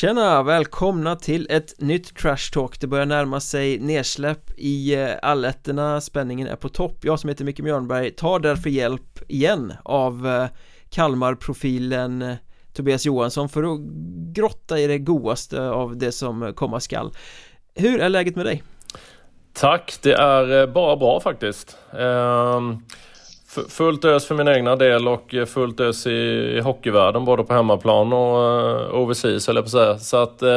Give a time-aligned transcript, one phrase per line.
[0.00, 0.42] Tjena!
[0.42, 6.48] Välkomna till ett nytt Trash Talk Det börjar närma sig nedsläpp i eh, alletterna, Spänningen
[6.48, 10.46] är på topp Jag som heter Micke Mjörnberg tar därför hjälp igen av eh,
[10.90, 12.36] Kalmarprofilen Kalmar-profilen
[12.72, 13.80] Tobias Johansson för att
[14.34, 17.12] grotta i det godaste av det som komma skall
[17.74, 18.62] Hur är läget med dig?
[19.52, 21.76] Tack, det är bara bra faktiskt.
[21.92, 22.82] Um...
[23.68, 26.10] Fullt ös för min egna del och fullt ös i,
[26.56, 29.98] i hockeyvärlden både på hemmaplan och uh, overseas eller på säga.
[29.98, 30.48] Så att, uh,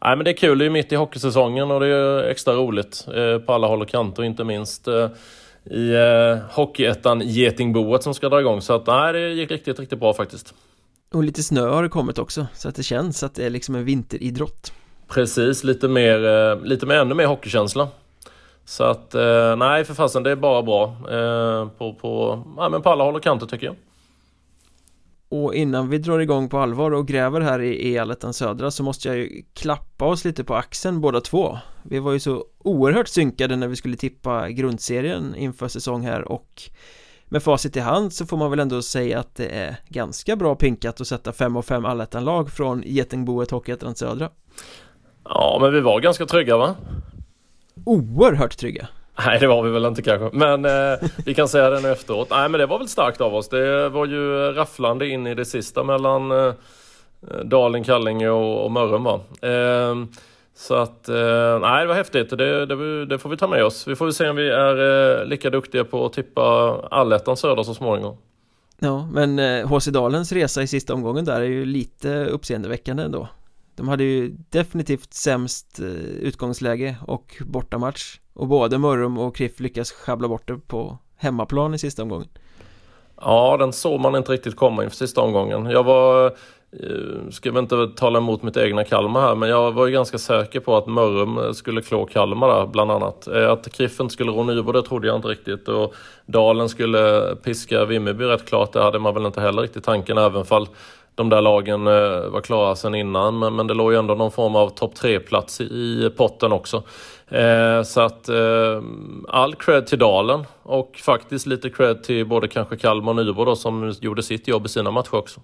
[0.00, 3.08] nej men det är kul, det är mitt i hockeysäsongen och det är extra roligt
[3.16, 5.06] uh, på alla håll och kanter inte minst uh,
[5.64, 8.60] i uh, Hockeyettan Getingboet som ska dra igång.
[8.60, 10.54] Så att nej, det gick riktigt, riktigt bra faktiskt.
[11.14, 13.74] Och lite snö har det kommit också så att det känns att det är liksom
[13.74, 14.72] en vinteridrott.
[15.08, 17.88] Precis, lite mer, lite mer, ännu mer hockeykänsla.
[18.68, 22.82] Så att, eh, nej för fasen det är bara bra eh, på, på, ja, men
[22.82, 23.76] på alla håll och kanter tycker jag.
[25.28, 29.08] Och innan vi drar igång på allvar och gräver här i E-allettan södra så måste
[29.08, 33.56] jag ju klappa oss lite på axeln båda två Vi var ju så oerhört synkade
[33.56, 36.62] när vi skulle tippa grundserien inför säsong här och
[37.24, 40.54] med facit i hand så får man väl ändå säga att det är ganska bra
[40.54, 44.30] pinkat att sätta 5 och 5 allettan-lag från Getingboet Hockeyettan Södra
[45.24, 46.76] Ja men vi var ganska trygga va?
[47.84, 48.88] Oerhört trygga.
[49.26, 50.36] Nej det var vi väl inte kanske.
[50.36, 52.30] Men eh, vi kan säga det nu efteråt.
[52.30, 53.48] Nej men det var väl starkt av oss.
[53.48, 56.52] Det var ju rafflande in i det sista mellan eh,
[57.44, 59.20] Dalen, Kallinge och, och Mörrum va?
[59.42, 59.94] Eh,
[60.54, 62.30] Så att eh, nej det var häftigt.
[62.30, 63.88] Det, det, det, får vi ta med oss.
[63.88, 66.42] Vi får väl se om vi är eh, lika duktiga på att tippa
[66.90, 68.16] allettan söder så småningom.
[68.78, 73.28] Ja men HC eh, Dalens resa i sista omgången där är ju lite uppseendeväckande ändå
[73.78, 75.86] de hade ju definitivt sämst eh,
[76.20, 78.18] utgångsläge och bortamatch.
[78.34, 82.28] Och både Mörrum och Kriff lyckas schabbla bort det på hemmaplan i sista omgången.
[83.20, 85.66] Ja, den såg man inte riktigt komma inför sista omgången.
[85.66, 89.86] Jag var eh, Ska väl inte tala emot mitt egna Kalmar här men jag var
[89.86, 93.28] ju ganska säker på att Mörrum eh, skulle klå Kalmar där bland annat.
[93.28, 95.68] Att Kriff inte skulle rå Nybro det trodde jag inte riktigt.
[95.68, 95.94] Och
[96.26, 100.44] Dalen skulle piska Vimmerby rätt klart det hade man väl inte heller riktigt tanken även
[100.44, 100.68] fall
[101.18, 103.38] de där lagen eh, var klara sedan innan.
[103.38, 106.82] Men, men det låg ju ändå någon form av topp 3-plats i, i potten också.
[107.28, 108.82] Eh, så att eh,
[109.28, 113.56] all cred till Dalen och faktiskt lite cred till både kanske Kalmar och Nybro då,
[113.56, 115.40] som gjorde sitt jobb i sina matcher också.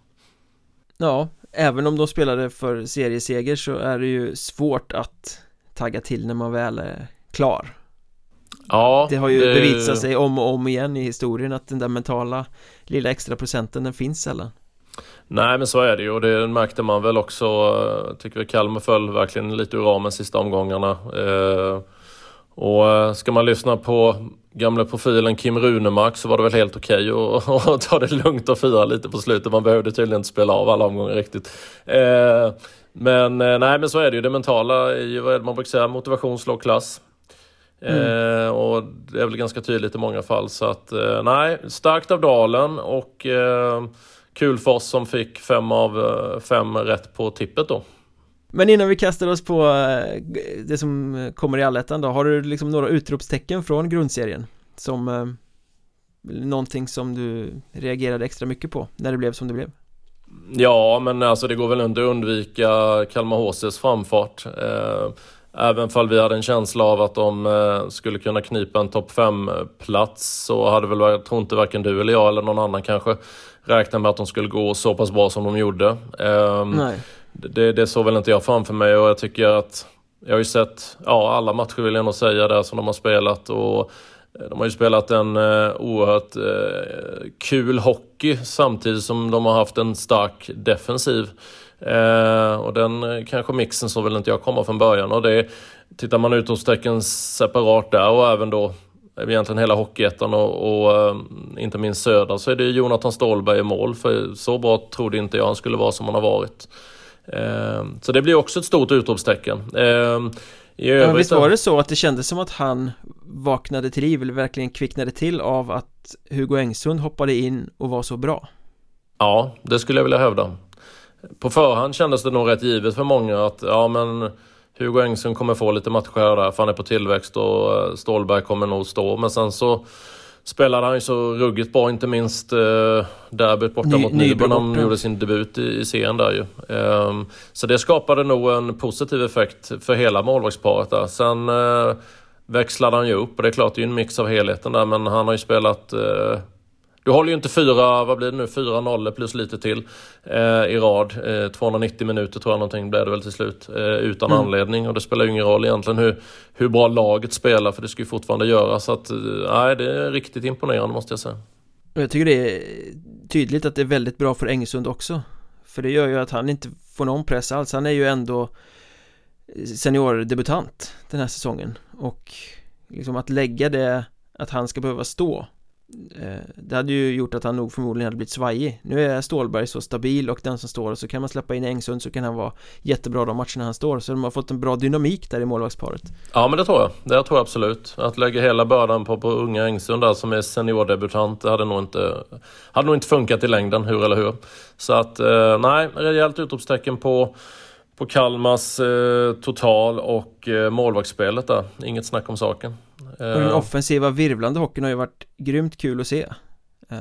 [0.97, 5.39] Ja, även om de spelade för serieseger så är det ju svårt att
[5.75, 7.75] tagga till när man väl är klar.
[8.69, 9.55] Ja, det har ju det...
[9.55, 12.47] bevisat sig om och om igen i historien att den där mentala
[12.85, 14.51] lilla extra procenten den finns sällan.
[15.29, 17.47] Nej men så är det ju och det märkte man väl också.
[17.47, 20.91] Eh, tycker vi Kalmar föll verkligen lite ur ramen sista omgångarna.
[20.91, 21.81] Eh,
[22.55, 24.17] och eh, ska man lyssna på
[24.53, 28.49] gamla profilen Kim Runemark så var det väl helt okej okay att ta det lugnt
[28.49, 29.53] och fira lite på slutet.
[29.53, 31.51] Man behövde tydligen inte spela av alla omgångar riktigt.
[32.93, 34.21] Men nej men så är det ju.
[34.21, 37.01] Det mentala är ju vad man brukar säga, motivation slår klass.
[37.83, 38.53] Mm.
[38.53, 38.83] och
[39.13, 40.93] det är väl ganska tydligt i många fall så att
[41.25, 43.27] nej, starkt av Dalen och
[44.35, 47.83] kul för oss som fick fem av eh, fem rätt på tippet då.
[48.53, 50.23] Men innan vi kastar oss på eh,
[50.65, 54.47] det som kommer i allettan då, har du liksom några utropstecken från grundserien?
[54.77, 55.27] Som eh,
[56.23, 59.71] någonting som du reagerade extra mycket på när det blev som det blev?
[60.53, 62.69] Ja, men alltså det går väl inte att undvika
[63.13, 64.47] Kalmar HCs framfart.
[65.53, 70.45] Även fall vi hade en känsla av att de skulle kunna knipa en topp 5-plats
[70.45, 73.17] så hade väl, jag tror inte varken du eller jag eller någon annan kanske
[73.65, 75.97] räkna med att de skulle gå så pass bra som de gjorde.
[76.19, 76.83] Um,
[77.33, 79.87] det, det såg väl inte jag framför mig och jag tycker att
[80.27, 82.93] jag har ju sett ja, alla matcher vill jag nog säga där som de har
[82.93, 83.91] spelat och
[84.41, 89.55] eh, de har ju spelat en uh, oerhört uh, kul hockey samtidigt som de har
[89.55, 91.31] haft en stark defensiv.
[91.87, 95.49] Uh, och den kanske mixen så vill inte jag komma från början och det
[95.97, 98.75] Tittar man utropstecken separat där och även då
[99.17, 101.17] egentligen hela Hockeyettan och, och äh,
[101.59, 103.95] inte minst Södra så är det Jonathan Ståhlberg i mål.
[103.95, 106.69] För så bra trodde inte jag han skulle vara som han har varit.
[107.27, 109.63] Äh, så det blir också ett stort utropstecken.
[109.75, 110.21] Äh,
[110.77, 112.91] i övrigt, Men visst var det så att det kändes som att han
[113.23, 118.03] vaknade till liv eller verkligen kvicknade till av att Hugo Engsund hoppade in och var
[118.03, 118.49] så bra?
[119.19, 120.57] Ja, det skulle jag vilja hävda.
[121.39, 124.31] På förhand kändes det nog rätt givet för många att ja men
[124.79, 128.43] Hugo Engström kommer få lite matcher där för han är på tillväxt och eh, Stålberg
[128.43, 129.17] kommer nog stå.
[129.17, 129.85] Men sen så
[130.45, 134.61] spelade han ju så ruggigt bra, inte minst eh, derbyt borta Ny, mot Nybro när
[134.61, 136.75] han gjorde sin debut i, i serien där ju.
[136.77, 141.07] Um, så det skapade nog en positiv effekt för hela målvaktsparet där.
[141.07, 141.95] Sen uh,
[142.47, 144.73] växlade han ju upp och det är klart det är ju en mix av helheten
[144.73, 146.39] där men han har ju spelat uh,
[147.05, 149.89] Du håller ju inte fyra, vad blir det nu, fyra nollor plus lite till
[150.23, 151.45] eh, i rad.
[151.45, 153.69] Eh, 290 minuter tror jag någonting blev det väl till slut.
[153.69, 154.45] Eh, utan mm.
[154.45, 156.23] anledning och det spelar ju ingen roll egentligen hur,
[156.55, 158.81] hur bra laget spelar för det ska ju fortfarande göra.
[158.81, 159.17] Så att, eh,
[159.55, 161.39] nej, det är riktigt imponerande måste jag säga.
[161.95, 162.63] Jag tycker det är
[163.29, 165.23] tydligt att det är väldigt bra för Engsund också.
[165.65, 167.73] För det gör ju att han inte får någon press alls.
[167.73, 168.49] Han är ju ändå
[169.77, 171.79] seniordebutant den här säsongen.
[171.99, 172.33] Och
[172.89, 174.05] liksom att lägga det
[174.39, 175.47] att han ska behöva stå
[176.23, 178.81] Eh, det hade ju gjort att han nog förmodligen hade blivit svajig.
[178.83, 181.65] Nu är Stålberg så stabil och den som står och så kan man släppa in
[181.65, 182.53] Engsund så kan han vara
[182.83, 183.99] jättebra de matcherna han står.
[183.99, 186.03] Så de har fått en bra dynamik där i målvaktsparet.
[186.33, 187.95] Ja men det tror jag, det tror jag absolut.
[187.97, 191.79] Att lägga hela bördan på, på unga Engsund där som är seniordebutant Det hade nog
[191.79, 192.25] inte
[192.73, 194.35] Hade nog inte funkat i längden, hur eller hur.
[194.77, 197.35] Så att, eh, nej, rejält utropstecken på
[197.97, 201.65] på Kalmars eh, total och eh, målvaktsspelet där.
[201.85, 202.77] Inget snack om saken.
[203.11, 206.27] Och den eh, offensiva virvlande hockeyn har ju varit grymt kul att se.
[206.91, 206.99] Eh,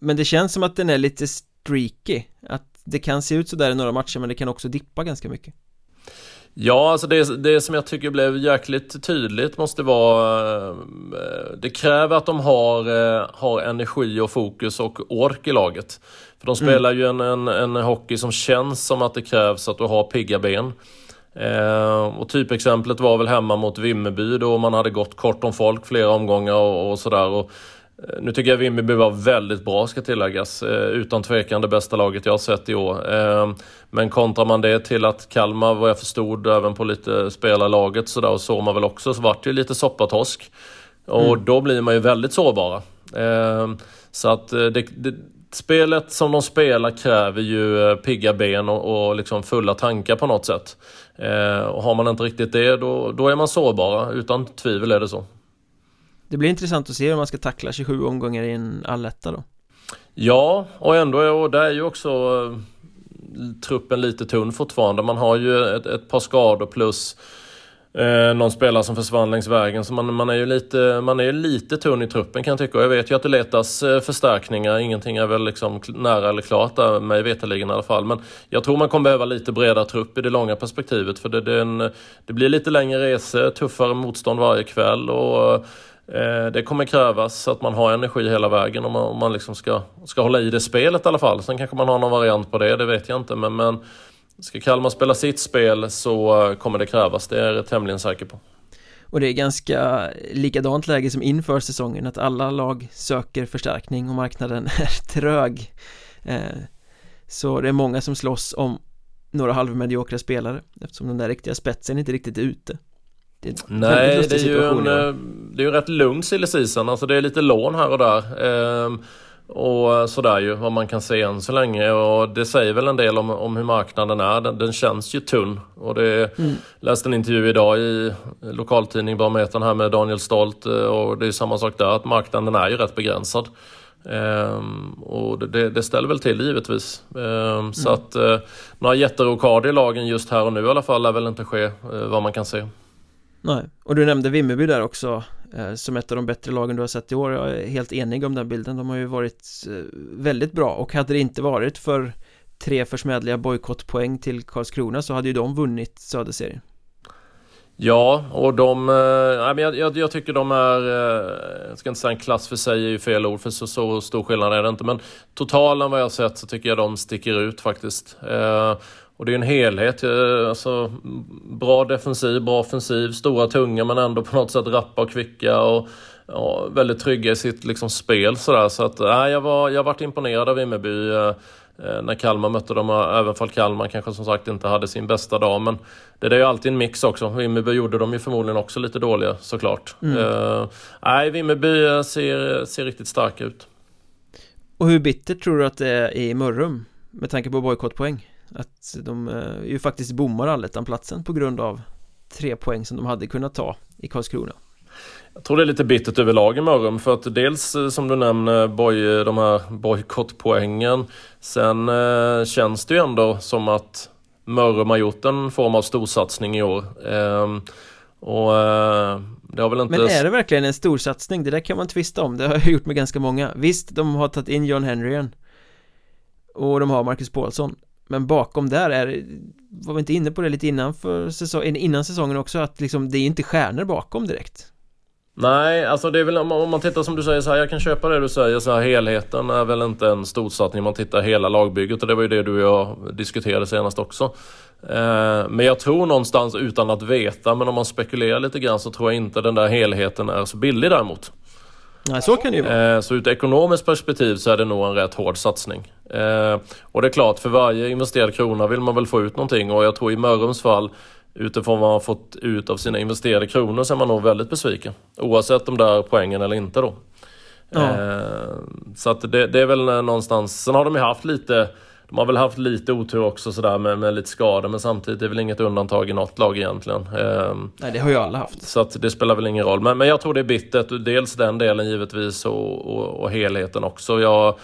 [0.00, 2.22] Men det känns som att den är lite streaky.
[2.48, 5.28] Att det kan se ut sådär i några matcher men det kan också dippa ganska
[5.28, 5.54] mycket.
[6.54, 10.76] Ja, alltså det, det som jag tycker blev jäkligt tydligt måste vara eh,
[11.58, 12.84] Det kräver att de har,
[13.36, 16.00] har energi och fokus och ork i laget.
[16.38, 16.98] För de spelar mm.
[16.98, 20.38] ju en, en, en hockey som känns som att det krävs att du har pigga
[20.38, 20.72] ben
[21.34, 25.86] Eh, och typexemplet var väl hemma mot Vimmerby då man hade gått kort om folk
[25.86, 27.38] flera omgångar och, och sådär.
[27.38, 27.44] Eh,
[28.20, 30.62] nu tycker jag Vimmerby var väldigt bra ska tilläggas.
[30.62, 33.14] Eh, utan tvekan det bästa laget jag har sett i år.
[33.14, 33.52] Eh,
[33.90, 38.20] men kontrar man det till att Kalmar, vad jag förstod, även på lite spelarlaget så
[38.20, 40.52] där, och så man väl också, så vart det ju lite soppatosk.
[41.06, 41.44] Och mm.
[41.44, 42.82] då blir man ju väldigt sårbara.
[43.16, 43.68] Eh,
[44.10, 45.14] så att eh, det, det
[45.52, 50.26] spelet som de spelar kräver ju eh, pigga ben och, och liksom fulla tankar på
[50.26, 50.76] något sätt.
[51.20, 54.12] Eh, och har man inte riktigt det, då, då är man sårbara.
[54.12, 55.24] Utan tvivel är det så.
[56.28, 59.42] Det blir intressant att se hur man ska tackla 27 omgångar i en alletta då.
[60.14, 65.02] Ja, och ändå och där är ju också eh, truppen lite tunn fortfarande.
[65.02, 67.16] Man har ju ett, ett par skador plus
[67.92, 69.84] Eh, någon spelare som försvann längs vägen.
[69.84, 72.78] Så man, man är ju lite, man är lite tunn i truppen kan jag tycka.
[72.78, 74.78] Och jag vet ju att det letas eh, förstärkningar.
[74.78, 78.04] Ingenting är väl liksom nära eller klart där, mig veterligen i alla fall.
[78.04, 81.18] Men jag tror man kommer behöva lite bredare trupp i det långa perspektivet.
[81.18, 81.78] För det, det, en,
[82.26, 85.10] det blir lite längre resor, tuffare motstånd varje kväll.
[85.10, 85.54] Och
[86.14, 89.54] eh, det kommer krävas att man har energi hela vägen om man, om man liksom
[89.54, 91.42] ska, ska hålla i det spelet i alla fall.
[91.42, 93.36] Sen kanske man har någon variant på det, det vet jag inte.
[93.36, 93.78] Men, men
[94.40, 98.40] Ska Kalmar spela sitt spel så kommer det krävas, det är jag tämligen säker på.
[99.02, 104.14] Och det är ganska likadant läge som inför säsongen att alla lag söker förstärkning och
[104.14, 105.72] marknaden är trög.
[106.22, 106.38] Eh,
[107.26, 108.78] Så det är många som slåss om
[109.30, 112.78] några halvmediokra spelare eftersom den där riktiga spetsen inte riktigt är ute.
[113.40, 115.14] Det är Nej, det är ju en, eh,
[115.52, 118.44] det är ju rätt lugn silly season, alltså det är lite lån här och där.
[118.46, 119.02] Ehm,
[119.50, 121.90] och sådär ju, vad man kan se än så länge.
[121.90, 124.40] Och det säger väl en del om, om hur marknaden är.
[124.40, 125.60] Den, den känns ju tunn.
[125.74, 126.54] Och det mm.
[126.80, 130.66] läste en intervju idag i lokaltidning Barometern här med Daniel Stolt.
[130.66, 133.48] Eh, och det är samma sak där, att marknaden är ju rätt begränsad.
[134.04, 137.02] Ehm, och det, det, ställer väl till givetvis.
[137.14, 137.72] Ehm, mm.
[137.72, 138.38] Så att eh,
[138.78, 141.62] några jätterokader i lagen just här och nu i alla fall lär väl inte ske,
[141.64, 142.66] eh, vad man kan se.
[143.40, 145.22] Nej, och du nämnde Vimmerby där också eh,
[145.54, 147.92] Eh, som ett av de bättre lagen du har sett i år Jag är helt
[147.92, 149.72] enig om den bilden De har ju varit eh,
[150.12, 152.12] väldigt bra och hade det inte varit för
[152.58, 156.60] tre försmädliga bojkottpoäng till Karlskrona så hade ju de vunnit Söderserien
[157.82, 158.88] Ja, och de...
[158.88, 160.80] Äh, jag, jag, jag, tycker de är...
[160.80, 163.66] Äh, jag ska inte säga en klass för sig är ju fel ord, för så,
[163.66, 164.84] så stor skillnad är det inte.
[164.84, 165.00] Men
[165.34, 168.16] totalen vad jag har sett så tycker jag de sticker ut faktiskt.
[168.22, 168.76] Äh,
[169.20, 170.04] och det är en helhet.
[170.48, 170.92] Alltså,
[171.50, 175.60] bra defensiv, bra offensiv, stora tunga men ändå på något sätt rappa och kvicka.
[175.60, 175.88] Och,
[176.26, 178.36] ja, väldigt trygga i sitt liksom, spel.
[178.36, 178.68] Sådär.
[178.68, 181.32] Så att, äh, jag, var, jag varit imponerad av Vimmerby äh,
[182.02, 185.60] när Kalmar mötte dem, även fall Kalmar kanske som sagt inte hade sin bästa dag.
[185.60, 185.78] Men
[186.18, 187.28] det är ju alltid en mix också.
[187.28, 189.96] Vimmerby gjorde de ju förmodligen också lite dåliga såklart.
[190.02, 190.16] Mm.
[190.16, 190.68] Uh,
[191.02, 193.66] nej, Vimmerby ser, ser riktigt starka ut.
[194.78, 196.84] Och hur bittert tror du att det är i Mörrum?
[197.10, 198.26] Med tanke på bojkottpoäng?
[198.54, 201.80] Att de eh, ju faktiskt bommar allettan-platsen på grund av
[202.38, 204.52] tre poäng som de hade kunnat ta i Karlskrona.
[205.34, 208.16] Jag tror det är lite bittert överlag i Mörrum för att dels eh, som du
[208.16, 211.06] nämner boy, de här bojkottpoängen.
[211.40, 214.10] Sen eh, känns det ju ändå som att
[214.44, 216.84] Mörrum har gjort en form av storsatsning i år.
[217.12, 217.46] Eh,
[218.20, 219.98] Och eh, det har väl inte...
[219.98, 221.44] Men är det verkligen en storsatsning?
[221.44, 223.52] Det där kan man tvista om, det har jag gjort med ganska många.
[223.56, 225.34] Visst, de har tagit in John Henryen
[226.54, 227.76] Och de har Marcus Paulsson
[228.10, 229.24] men bakom där är
[229.70, 233.10] Var vi inte inne på det lite innan för säsong, innan säsongen också att liksom
[233.10, 234.66] det är inte stjärnor bakom direkt
[235.34, 237.80] Nej, alltså det är väl om man tittar som du säger så här, jag kan
[237.80, 241.22] köpa det du säger så här, helheten är väl inte en storsatsning om man tittar
[241.22, 244.24] hela lagbygget och det var ju det du och jag diskuterade senast också.
[244.88, 248.90] Eh, men jag tror någonstans utan att veta, men om man spekulerar lite grann så
[248.90, 251.32] tror jag inte den där helheten är så billig däremot.
[252.08, 252.94] Nej, så kan det ju vara.
[252.94, 255.92] Eh, så ur ett ekonomiskt perspektiv så är det nog en rätt hård satsning.
[256.10, 259.70] Eh, och det är klart, för varje investerad krona vill man väl få ut någonting
[259.70, 260.90] och jag tror i Mörrums fall
[261.34, 264.50] utifrån vad man har fått ut av sina investerade kronor så är man nog väldigt
[264.50, 264.92] besviken.
[265.16, 266.94] Oavsett om det är poängen eller inte då.
[267.70, 267.80] Ja.
[267.80, 268.54] Eh,
[268.96, 271.68] så att det, det, är väl någonstans, sen har de ju haft lite
[272.10, 275.24] de har väl haft lite otur också sådär med, med lite skador men samtidigt är
[275.24, 277.00] det väl inget undantag i något lag egentligen.
[277.02, 278.62] Eh, Nej det har ju alla haft.
[278.62, 279.80] Så att det spelar väl ingen roll.
[279.80, 283.84] Men, men jag tror det är bittert, dels den delen givetvis och, och, och helheten
[283.84, 284.20] också.
[284.20, 284.58] Jag,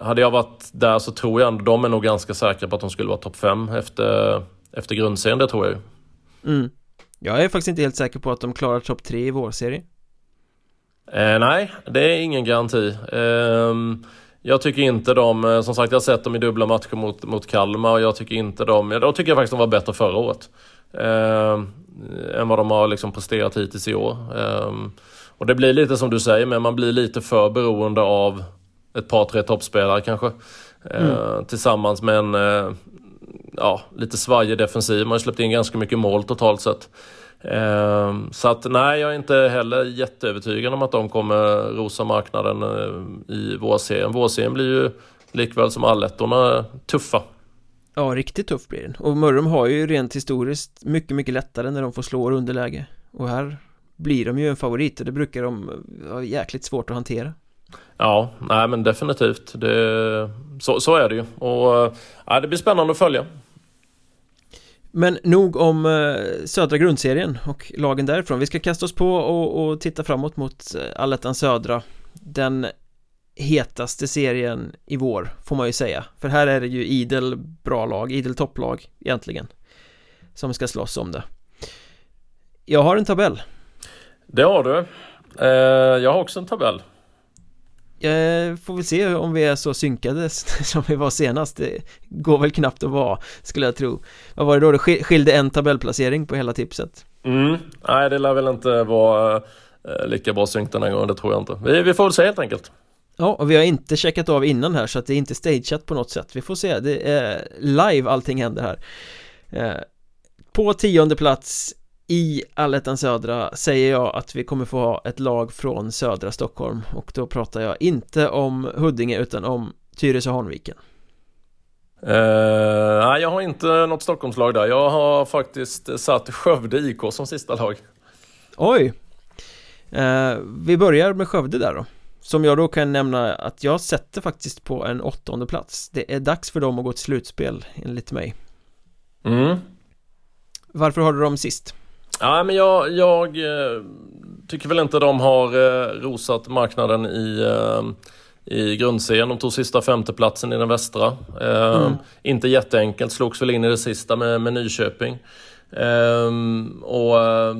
[0.00, 2.80] hade jag varit där så tror jag ändå de är nog ganska säkra på att
[2.80, 4.42] de skulle vara topp 5 efter
[4.72, 5.80] efter grundserien, det tror jag ju.
[6.54, 6.70] Mm.
[7.18, 9.82] Jag är faktiskt inte helt säker på att de klarar topp tre i vår serie.
[11.12, 12.96] Eh, nej, det är ingen garanti.
[13.12, 13.74] Eh,
[14.42, 17.24] jag tycker inte de, eh, som sagt jag har sett dem i dubbla matcher mot,
[17.24, 20.16] mot Kalmar och jag tycker inte de, då tycker jag faktiskt de var bättre förra
[20.16, 20.50] året.
[20.92, 21.62] Eh,
[22.40, 24.16] än vad de har liksom presterat hittills i år.
[24.36, 24.72] Eh,
[25.38, 28.44] och det blir lite som du säger, men man blir lite för beroende av
[28.98, 30.26] ett par, tre toppspelare kanske.
[30.90, 31.44] Eh, mm.
[31.44, 32.72] Tillsammans med en, eh,
[33.52, 35.06] ja, lite svajig defensiv.
[35.06, 36.88] Man har släppt in ganska mycket mål totalt sett.
[37.44, 41.36] Ehm, så att nej, jag är inte heller jätteövertygad om att de kommer
[41.76, 44.12] rosa marknaden eh, i vårserien.
[44.12, 44.90] Vårserien blir ju
[45.32, 47.22] likväl som allettorna tuffa.
[47.94, 48.96] Ja, riktigt tuff blir den.
[48.98, 52.86] Och Mörrum har ju rent historiskt mycket, mycket lättare när de får slå underläge.
[53.12, 53.56] Och här
[53.96, 55.70] blir de ju en favorit och det brukar de
[56.10, 57.32] ha jäkligt svårt att hantera.
[57.96, 59.60] Ja, nej men definitivt.
[59.60, 60.30] Det,
[60.60, 61.24] så, så är det ju.
[61.38, 61.96] Och
[62.26, 63.26] ja, det blir spännande att följa.
[64.94, 68.38] Men nog om eh, södra grundserien och lagen därifrån.
[68.38, 71.82] Vi ska kasta oss på och, och titta framåt mot eh, Allettan södra.
[72.12, 72.66] Den
[73.34, 76.04] hetaste serien i vår, får man ju säga.
[76.18, 79.46] För här är det ju idel bra lag, idel topplag egentligen.
[80.34, 81.22] Som ska slåss om det.
[82.64, 83.42] Jag har en tabell.
[84.26, 84.84] Det har du.
[85.38, 86.82] Eh, jag har också en tabell.
[88.02, 90.28] Jag får väl se om vi är så synkade
[90.64, 91.56] som vi var senast.
[91.56, 91.78] Det
[92.08, 94.02] går väl knappt att vara, skulle jag tro.
[94.34, 94.72] Vad var det då?
[94.72, 97.04] Det skilde en tabellplacering på hela tipset.
[97.24, 97.56] Mm,
[97.88, 99.36] nej det lär väl inte vara
[99.88, 101.58] eh, lika bra synk den här gången, det tror jag inte.
[101.64, 102.72] Vi, vi får väl se helt enkelt.
[103.16, 105.86] Ja, och vi har inte checkat av innan här så att det är inte stageat
[105.86, 106.36] på något sätt.
[106.36, 108.78] Vi får se, det är live allting händer här.
[109.50, 109.80] Eh,
[110.52, 111.74] På tionde plats
[112.12, 116.82] i Allettan Södra säger jag att vi kommer få ha ett lag från södra Stockholm
[116.94, 120.74] och då pratar jag inte om Huddinge utan om Tyresö Hanviken
[122.02, 122.08] uh,
[123.06, 124.66] Nej, jag har inte något Stockholmslag där.
[124.66, 127.76] Jag har faktiskt satt Skövde IK som sista lag.
[128.56, 128.92] Oj!
[129.96, 131.86] Uh, vi börjar med Skövde där då.
[132.20, 135.88] Som jag då kan nämna att jag sätter faktiskt på en åttonde plats.
[135.88, 138.34] Det är dags för dem att gå till slutspel enligt mig.
[139.24, 139.56] Mm.
[140.72, 141.74] Varför har du dem sist?
[142.20, 143.82] Ja, men jag, jag eh,
[144.48, 147.82] tycker väl inte de har eh, rosat marknaden i, eh,
[148.56, 149.28] i grundserien.
[149.28, 151.16] De tog sista femteplatsen i den västra.
[151.40, 151.92] Mm.
[152.22, 155.18] Inte jätteenkelt, slogs väl in i det sista med, med Nyköping.
[155.76, 157.56] Um, och uh,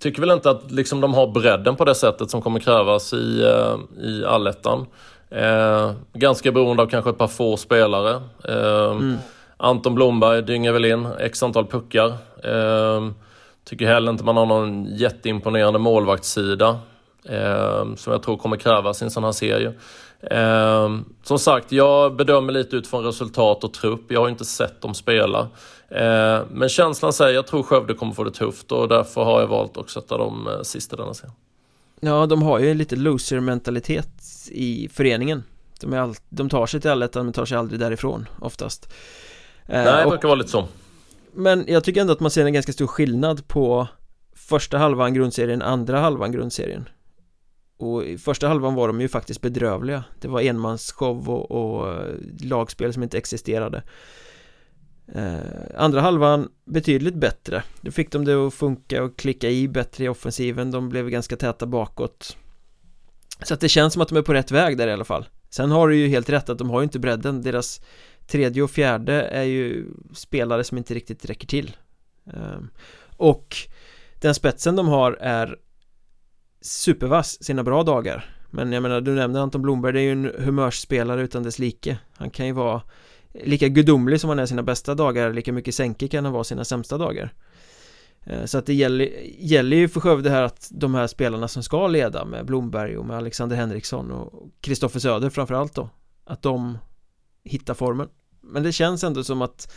[0.00, 3.46] tycker väl inte att liksom, de har bredden på det sättet som kommer krävas i,
[4.02, 4.86] i allettan.
[6.12, 8.22] Ganska beroende av kanske ett par få spelare.
[8.48, 9.16] Mm.
[9.56, 12.12] Anton Blomberg dynger väl in x antal puckar.
[13.64, 16.78] Tycker heller inte man har någon jätteimponerande målvaktssida.
[17.24, 19.72] Eh, som jag tror kommer krävas i en sån här serie.
[20.30, 20.88] Eh,
[21.22, 24.12] som sagt, jag bedömer lite utifrån resultat och trupp.
[24.12, 25.48] Jag har inte sett dem spela.
[25.88, 29.40] Eh, men känslan säger att jag tror Skövde kommer få det tufft och därför har
[29.40, 31.32] jag valt att sätta dem eh, sist i denna serie.
[32.00, 34.08] Ja, de har ju lite loser-mentalitet
[34.50, 35.42] i föreningen.
[35.80, 38.92] De, all, de tar sig till allettan men tar sig aldrig därifrån oftast.
[39.66, 40.68] Eh, Nej, det brukar vara lite så.
[41.34, 43.88] Men jag tycker ändå att man ser en ganska stor skillnad på
[44.36, 46.88] första halvan grundserien, andra halvan grundserien.
[47.76, 50.04] Och i första halvan var de ju faktiskt bedrövliga.
[50.20, 53.82] Det var enmansshow och, och eh, lagspel som inte existerade.
[55.14, 55.36] Eh,
[55.76, 57.62] Andra halvan betydligt bättre.
[57.80, 60.70] Då fick de det att funka och klicka i bättre i offensiven.
[60.70, 62.36] De blev ganska täta bakåt.
[63.42, 65.28] Så att det känns som att de är på rätt väg där i alla fall.
[65.50, 67.42] Sen har du ju helt rätt att de har ju inte bredden.
[67.42, 67.80] Deras
[68.32, 71.76] Tredje och fjärde är ju spelare som inte riktigt räcker till.
[72.26, 72.70] Ehm,
[73.16, 73.56] och
[74.20, 75.56] den spetsen de har är
[76.60, 78.36] supervass sina bra dagar.
[78.50, 81.98] Men jag menar, du nämnde Anton Blomberg, det är ju en humörsspelare utan dess like.
[82.12, 82.82] Han kan ju vara
[83.44, 86.64] lika gudomlig som han är sina bästa dagar, lika mycket sänke kan han vara sina
[86.64, 87.34] sämsta dagar.
[88.24, 89.08] Ehm, så att det gäller,
[89.38, 93.06] gäller ju för Skövde här att de här spelarna som ska leda med Blomberg och
[93.06, 95.90] med Alexander Henriksson och Kristoffer Söder framförallt då
[96.24, 96.78] Att de
[97.44, 98.08] hittar formen.
[98.42, 99.72] Men det känns ändå som att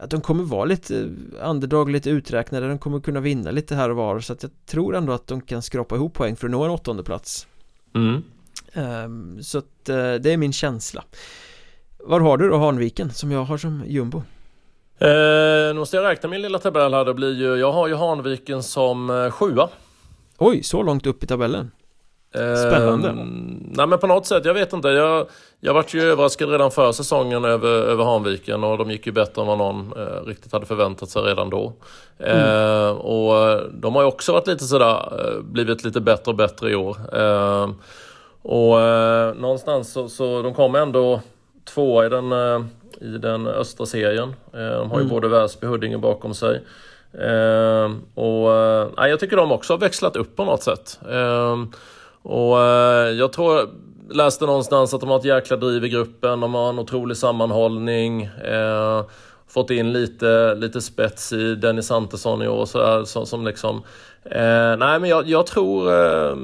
[0.00, 1.10] Att de kommer vara lite
[1.42, 4.96] underdog, lite uträknade, de kommer kunna vinna lite här och var Så att jag tror
[4.96, 7.46] ändå att de kan skrapa ihop poäng för att nå en åttonde plats
[7.94, 8.22] mm.
[8.74, 11.04] um, Så att uh, det är min känsla
[11.98, 14.22] Var har du då Hanviken som jag har som jumbo?
[14.98, 15.08] Eh,
[15.68, 17.04] nu måste jag räkna min lilla tabell här.
[17.04, 19.68] Det blir ju, jag har ju Hanviken som eh, sjua.
[20.38, 21.70] Oj, så långt upp i tabellen?
[22.36, 23.08] Spännande.
[23.08, 23.14] Eh,
[23.70, 24.88] nej men på något sätt, jag vet inte.
[24.88, 25.26] Jag,
[25.60, 29.42] jag vart ju överraskad redan för säsongen över, över Hanviken och de gick ju bättre
[29.42, 31.72] än vad någon eh, riktigt hade förväntat sig redan då.
[32.18, 32.38] Mm.
[32.38, 36.70] Eh, och de har ju också varit lite sådär, eh, blivit lite bättre och bättre
[36.70, 36.96] i år.
[37.12, 37.70] Eh,
[38.42, 38.78] och
[39.36, 41.20] någonstans så, så de kommer ändå
[41.64, 42.32] tvåa i den
[43.00, 44.34] i den östra serien.
[44.52, 45.08] Eh, de har ju mm.
[45.08, 46.62] både Väsby och Huddinge bakom sig.
[47.12, 50.98] Eh, och eh, jag tycker de också har växlat upp på något sätt.
[52.28, 52.58] Och
[53.18, 53.68] jag tror,
[54.10, 58.30] läste någonstans att de har ett jäkla driv i gruppen, de har en otrolig sammanhållning.
[59.48, 63.82] fått in lite, lite spets i Dennis Antesson i år så här, som, som liksom
[64.30, 66.36] Eh, nej men jag, jag tror eh,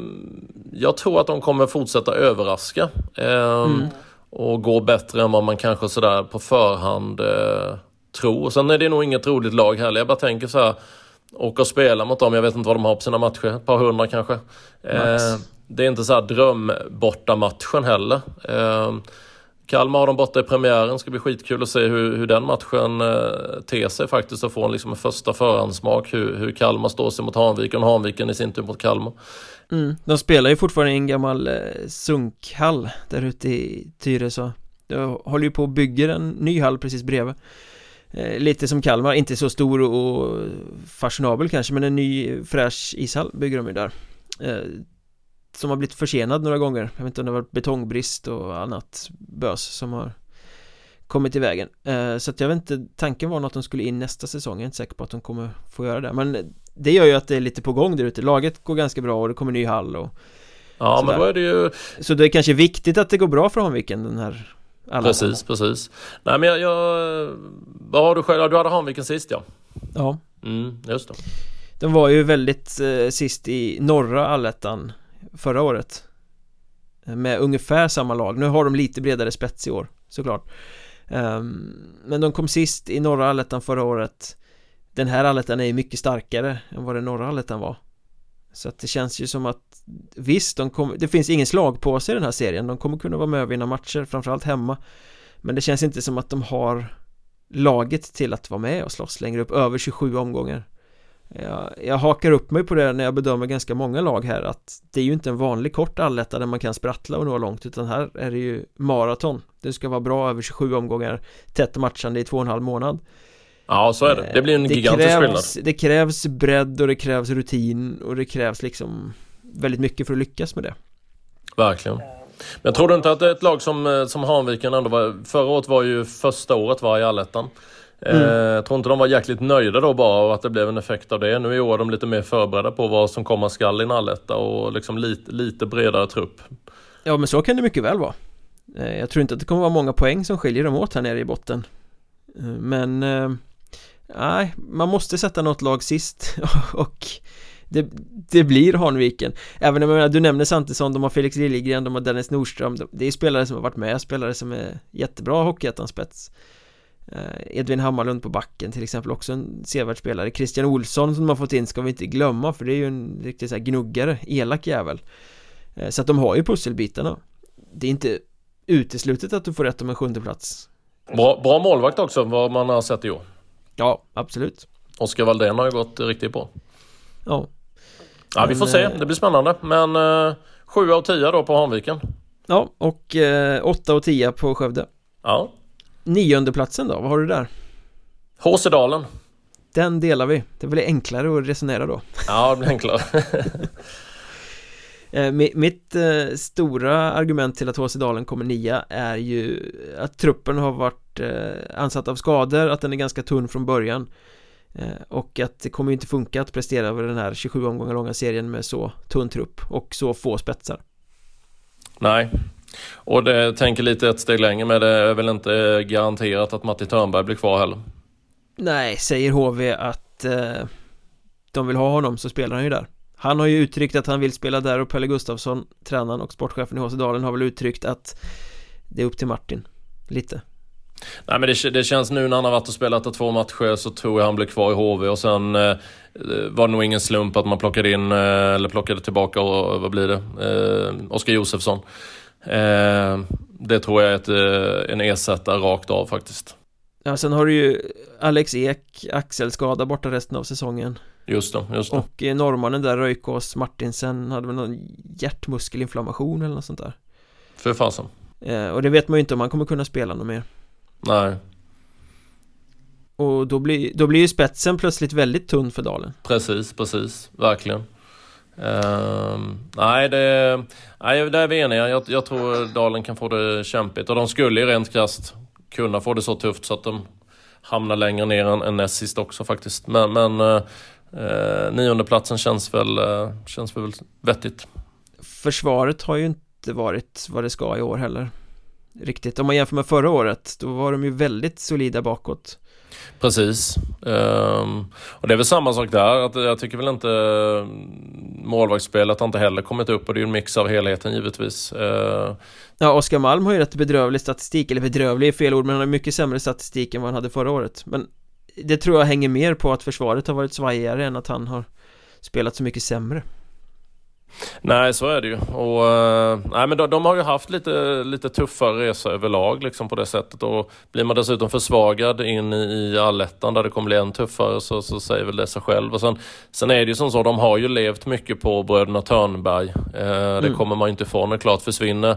[0.72, 2.88] Jag tror att de kommer fortsätta överraska.
[3.14, 3.88] Eh, mm
[4.32, 7.74] och går bättre än vad man kanske sådär på förhand eh,
[8.20, 8.50] tror.
[8.50, 10.00] Sen är det nog inget roligt lag heller.
[10.00, 10.74] Jag bara tänker så här,
[11.32, 12.34] åka och spela mot dem.
[12.34, 14.32] Jag vet inte vad de har på sina matcher, ett par hundra kanske.
[14.82, 15.18] Eh,
[15.76, 18.20] det är inte så här dröm borta matchen heller.
[18.48, 18.94] Eh,
[19.66, 23.00] Kalmar har de borta i premiären, ska bli skitkul att se hur, hur den matchen
[23.00, 27.10] eh, ter sig faktiskt och få en, liksom, en första förhandsmak hur, hur Kalmar står
[27.10, 29.12] sig mot Hanviken och Hanviken i sin tur mot Kalmar.
[29.72, 31.54] Mm, de spelar ju fortfarande i en gammal eh,
[31.88, 34.50] sunkhall där ute i Tyresö.
[34.86, 37.34] De håller ju på och bygger en ny hall precis bredvid.
[38.10, 40.40] Eh, Lite som Kalmar, inte så stor och
[40.86, 43.90] fashionabel kanske men en ny eh, fräsch ishall bygger de ju där.
[44.40, 44.64] Eh,
[45.56, 46.90] som har blivit försenad några gånger.
[46.96, 50.12] Jag vet inte om det har varit betongbrist och annat bös som har
[51.06, 51.68] kommit i vägen.
[51.84, 54.54] Eh, Så att jag vet inte, tanken var nog att de skulle in nästa säsong.
[54.54, 56.12] Jag är inte säker på att de kommer få göra det.
[56.12, 58.22] Men det gör ju att det är lite på gång där ute.
[58.22, 60.08] Laget går ganska bra och det kommer ny hall och
[60.78, 61.12] Ja sådär.
[61.12, 63.60] men då är det ju Så det är kanske viktigt att det går bra för
[63.60, 64.54] Hanviken den här
[64.90, 65.90] alla Precis, precis.
[66.22, 67.36] Nej men jag, jag
[67.90, 68.50] Vad har du själv?
[68.50, 69.42] Du hade Hanviken sist ja.
[69.94, 70.18] Ja.
[70.44, 71.14] Mm, just det.
[71.80, 74.92] De var ju väldigt eh, sist i norra allettan
[75.32, 76.04] Förra året.
[77.06, 78.38] Eh, med ungefär samma lag.
[78.38, 80.50] Nu har de lite bredare spets i år Såklart.
[81.08, 84.36] Ehm, men de kom sist i norra allettan förra året.
[84.94, 87.76] Den här allettan är ju mycket starkare än vad den norra allettan var.
[88.52, 89.82] Så att det känns ju som att
[90.16, 92.66] visst, de kom, det finns ingen slag på sig i den här serien.
[92.66, 94.76] De kommer kunna vara med och vinna matcher, framförallt hemma.
[95.36, 96.98] Men det känns inte som att de har
[97.48, 100.64] laget till att vara med och slåss längre upp, över 27 omgångar
[101.34, 104.82] jag, jag hakar upp mig på det när jag bedömer ganska många lag här att
[104.92, 107.66] det är ju inte en vanlig kort alletta där man kan sprattla och nå långt
[107.66, 111.20] utan här är det ju maraton det ska vara bra över 27 omgångar
[111.52, 112.98] tätt matchande i två och en halv månad
[113.66, 114.30] Ja, så är det.
[114.34, 115.64] Det blir en det gigantisk krävs, skillnad.
[115.64, 119.12] Det krävs bredd och det krävs rutin och det krävs liksom
[119.54, 120.74] väldigt mycket för att lyckas med det.
[121.56, 122.00] Verkligen.
[122.62, 125.24] Men tror du inte att ett lag som, eh, som Hanviken ändå var...
[125.24, 127.48] Förra året var ju första året var i allettan.
[128.06, 128.54] Eh, mm.
[128.54, 131.12] Jag tror inte de var jäkligt nöjda då bara och att det blev en effekt
[131.12, 131.38] av det.
[131.38, 133.90] Nu i år är de lite mer förberedda på vad som komma skall i en
[133.90, 136.40] alletta och liksom lite, lite bredare trupp.
[137.04, 138.14] Ja men så kan det mycket väl vara.
[138.76, 141.02] Eh, jag tror inte att det kommer vara många poäng som skiljer dem åt här
[141.02, 141.66] nere i botten.
[142.58, 143.04] Men
[144.16, 146.36] Nej, man måste sätta något lag sist
[146.72, 147.06] och
[147.68, 147.86] det,
[148.30, 151.94] det blir Hanviken Även om jag menar, du nämner Santesson, de har Felix Liljegren, de
[151.94, 156.30] har Dennis Nordström Det är spelare som har varit med, spelare som är jättebra hockeyettan-spets
[156.30, 156.34] eh,
[157.46, 161.36] Edvin Hammarlund på backen till exempel också en sevärd spelare Christian Olsson som de har
[161.36, 164.18] fått in ska vi inte glömma för det är ju en riktig så här gnuggare,
[164.22, 165.00] elak jävel
[165.74, 167.16] eh, Så att de har ju pusselbitarna
[167.72, 168.18] Det är inte
[168.66, 170.68] uteslutet att du får rätt om en sjunde plats
[171.16, 173.22] Bra, bra målvakt också vad man har sett i år
[173.76, 176.48] Ja, absolut Oskar Valdén har ju gått riktigt bra
[177.26, 177.48] Ja
[178.34, 178.82] Ja, vi får se.
[178.82, 179.56] Eh, det blir spännande.
[179.60, 180.34] Men eh,
[180.66, 182.00] 7 av 10 då på Hanviken.
[182.46, 184.86] Ja, och eh, 8 av 10 på Skövde.
[185.22, 185.52] Ja.
[186.04, 187.48] Nionde platsen då, vad har du där?
[188.38, 189.04] Håsedalen.
[189.74, 190.44] Den delar vi.
[190.60, 192.00] Det blir enklare att resonera då.
[192.26, 193.00] Ja, det blir enklare.
[195.14, 200.58] Eh, mitt eh, stora argument till att HC Dalen kommer nia är ju att truppen
[200.58, 204.10] har varit eh, ansatt av skador, att den är ganska tunn från början
[205.08, 208.50] och att det kommer inte funka att prestera över den här 27 omgångar långa serien
[208.50, 210.80] med så tunn trupp och så få spetsar.
[212.00, 212.30] Nej,
[212.94, 216.86] och det tänker lite ett steg längre med det är väl inte garanterat att Matti
[216.86, 217.78] Törnberg blir kvar heller.
[218.56, 220.66] Nej, säger HV att att eh,
[221.52, 224.20] de vill ha honom så spelar han ju där Han har ju uttryckt att han
[224.20, 227.84] vill spela där och Pelle Gustafsson, tränaren och sportchefen i HC Dalen har väl uttryckt
[227.84, 228.20] att
[228.88, 229.68] det är upp till Martin,
[230.08, 230.40] lite
[231.26, 233.90] Nej men det, det, känns nu när han har varit och spelat två matcher så
[233.90, 235.76] tror jag han blir kvar i HV och sen eh,
[236.50, 238.18] var det nog ingen slump att man plockade in, eh,
[238.54, 241.78] eller plockade tillbaka, och, vad blir det, eh, Oskar Josefsson.
[242.44, 243.20] Eh,
[243.60, 246.56] det tror jag är ett, eh, en ersättare rakt av faktiskt.
[247.04, 247.80] Ja, sen har du ju
[248.20, 250.98] Alex Ek, axelskada borta resten av säsongen.
[251.26, 251.96] Just det, just det.
[251.96, 254.78] Och eh, norrmannen där, Röjkås Martinsen, hade väl någon
[255.18, 256.96] hjärtmuskelinflammation eller något sånt där.
[257.56, 258.06] För fasen.
[258.40, 260.42] Eh, och det vet man ju inte om han kommer kunna spela något mer.
[261.06, 261.36] Nej.
[263.16, 266.12] Och då blir, då blir ju spetsen plötsligt väldigt tunn för Dalen.
[266.22, 267.82] Precis, precis, verkligen.
[268.58, 269.38] Uh,
[269.76, 270.64] nej, det,
[271.00, 271.88] nej, där är vi eniga.
[271.88, 275.34] Jag, jag tror Dalen kan få det kämpigt och de skulle ju rent krasst
[275.70, 277.06] kunna få det så tufft så att de
[277.62, 279.86] hamnar längre ner än, än näst sist också faktiskt.
[279.86, 284.66] Men, men uh, nionde känns väl, uh, känns väl vettigt.
[285.22, 288.30] Försvaret har ju inte varit vad det ska i år heller.
[289.00, 292.58] Riktigt, om man jämför med förra året, då var de ju väldigt solida bakåt.
[293.20, 293.76] Precis.
[294.00, 296.26] Um, och det är väl samma sak där.
[296.26, 297.90] Att jag tycker väl inte mm,
[298.44, 301.72] målvaktsspelet har inte heller kommit upp och det är ju en mix av helheten givetvis.
[301.72, 302.36] Uh,
[302.78, 305.80] ja, Oskar Malm har ju rätt bedrövlig statistik, eller bedrövlig är fel ord, men han
[305.80, 307.82] har mycket sämre statistik än vad han hade förra året.
[307.86, 308.06] Men
[308.56, 311.64] det tror jag hänger mer på att försvaret har varit svajigare än att han har
[312.20, 313.22] spelat så mycket sämre.
[314.60, 315.36] Nej, så är det ju.
[315.36, 319.88] Och, uh, nej, men de, de, har ju haft lite, lite tuffare resa överlag liksom,
[319.88, 320.42] på det sättet.
[320.42, 324.82] Och blir man dessutom försvagad in i, allettan där det kommer bli än tuffare så,
[324.82, 325.94] så säger väl det sig själv.
[325.94, 326.18] Och sen,
[326.52, 329.72] sen är det ju som så, de har ju levt mycket på bröderna Törnberg.
[329.94, 330.42] Mm.
[330.42, 331.30] Det kommer man inte ifrån.
[331.30, 332.16] Det klart försvinner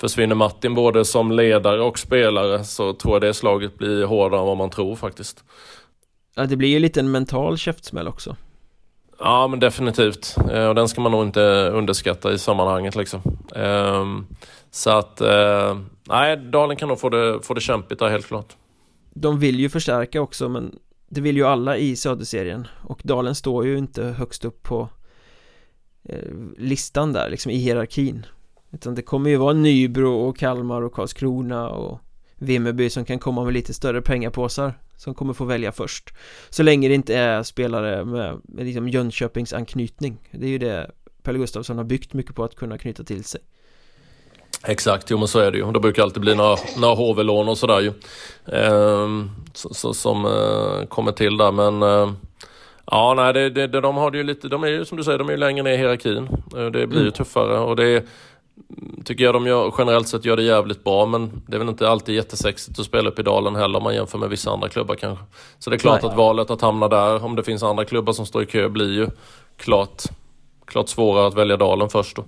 [0.00, 4.46] Försvinner Martin både som ledare och spelare så tror jag det slaget blir hårdare än
[4.46, 5.44] vad man tror faktiskt.
[6.34, 8.36] Ja, det blir ju lite en mental käftsmäll också.
[9.18, 10.36] Ja men definitivt.
[10.52, 13.20] Eh, och den ska man nog inte underskatta i sammanhanget liksom.
[13.56, 14.26] Ehm,
[14.70, 15.78] så att, eh,
[16.08, 18.56] nej Dalen kan nog få det, få det kämpigt där helt klart.
[19.14, 20.78] De vill ju förstärka också men
[21.08, 24.88] det vill ju alla i Söderserien och Dalen står ju inte högst upp på
[26.04, 28.26] eh, listan där liksom i hierarkin
[28.70, 32.00] utan det kommer ju vara Nybro och Kalmar och Karlskrona och
[32.36, 36.14] Vimmerby som kan komma med lite större pengapåsar som kommer få välja först
[36.50, 40.90] Så länge det inte är spelare med, med liksom Jönköpings anknytning Det är ju det
[41.22, 43.40] Pelle Gustafsson har byggt mycket på att kunna knyta till sig
[44.66, 45.72] Exakt, jo men så är det ju.
[45.72, 47.92] Det brukar alltid bli några, några HV-lån och sådär ju.
[48.56, 49.08] Eh,
[49.52, 52.12] så, så, som eh, kommer till där men eh,
[52.90, 55.18] Ja, nej, det, det, de har det ju lite, de är ju som du säger,
[55.18, 56.28] de är ju längre ner i hierarkin.
[56.56, 57.12] Eh, det blir ju mm.
[57.12, 58.04] tuffare och det
[59.04, 61.88] tycker jag de gör, generellt sett gör det jävligt bra men det är väl inte
[61.88, 64.94] alltid jättesexigt att spela upp i dalen heller om man jämför med vissa andra klubbar
[64.94, 65.24] kanske.
[65.58, 66.10] Så det är klart Nej.
[66.10, 68.92] att valet att hamna där, om det finns andra klubbar som står i kö, blir
[68.92, 69.08] ju
[69.56, 70.02] klart,
[70.64, 72.24] klart svårare att välja dalen först då.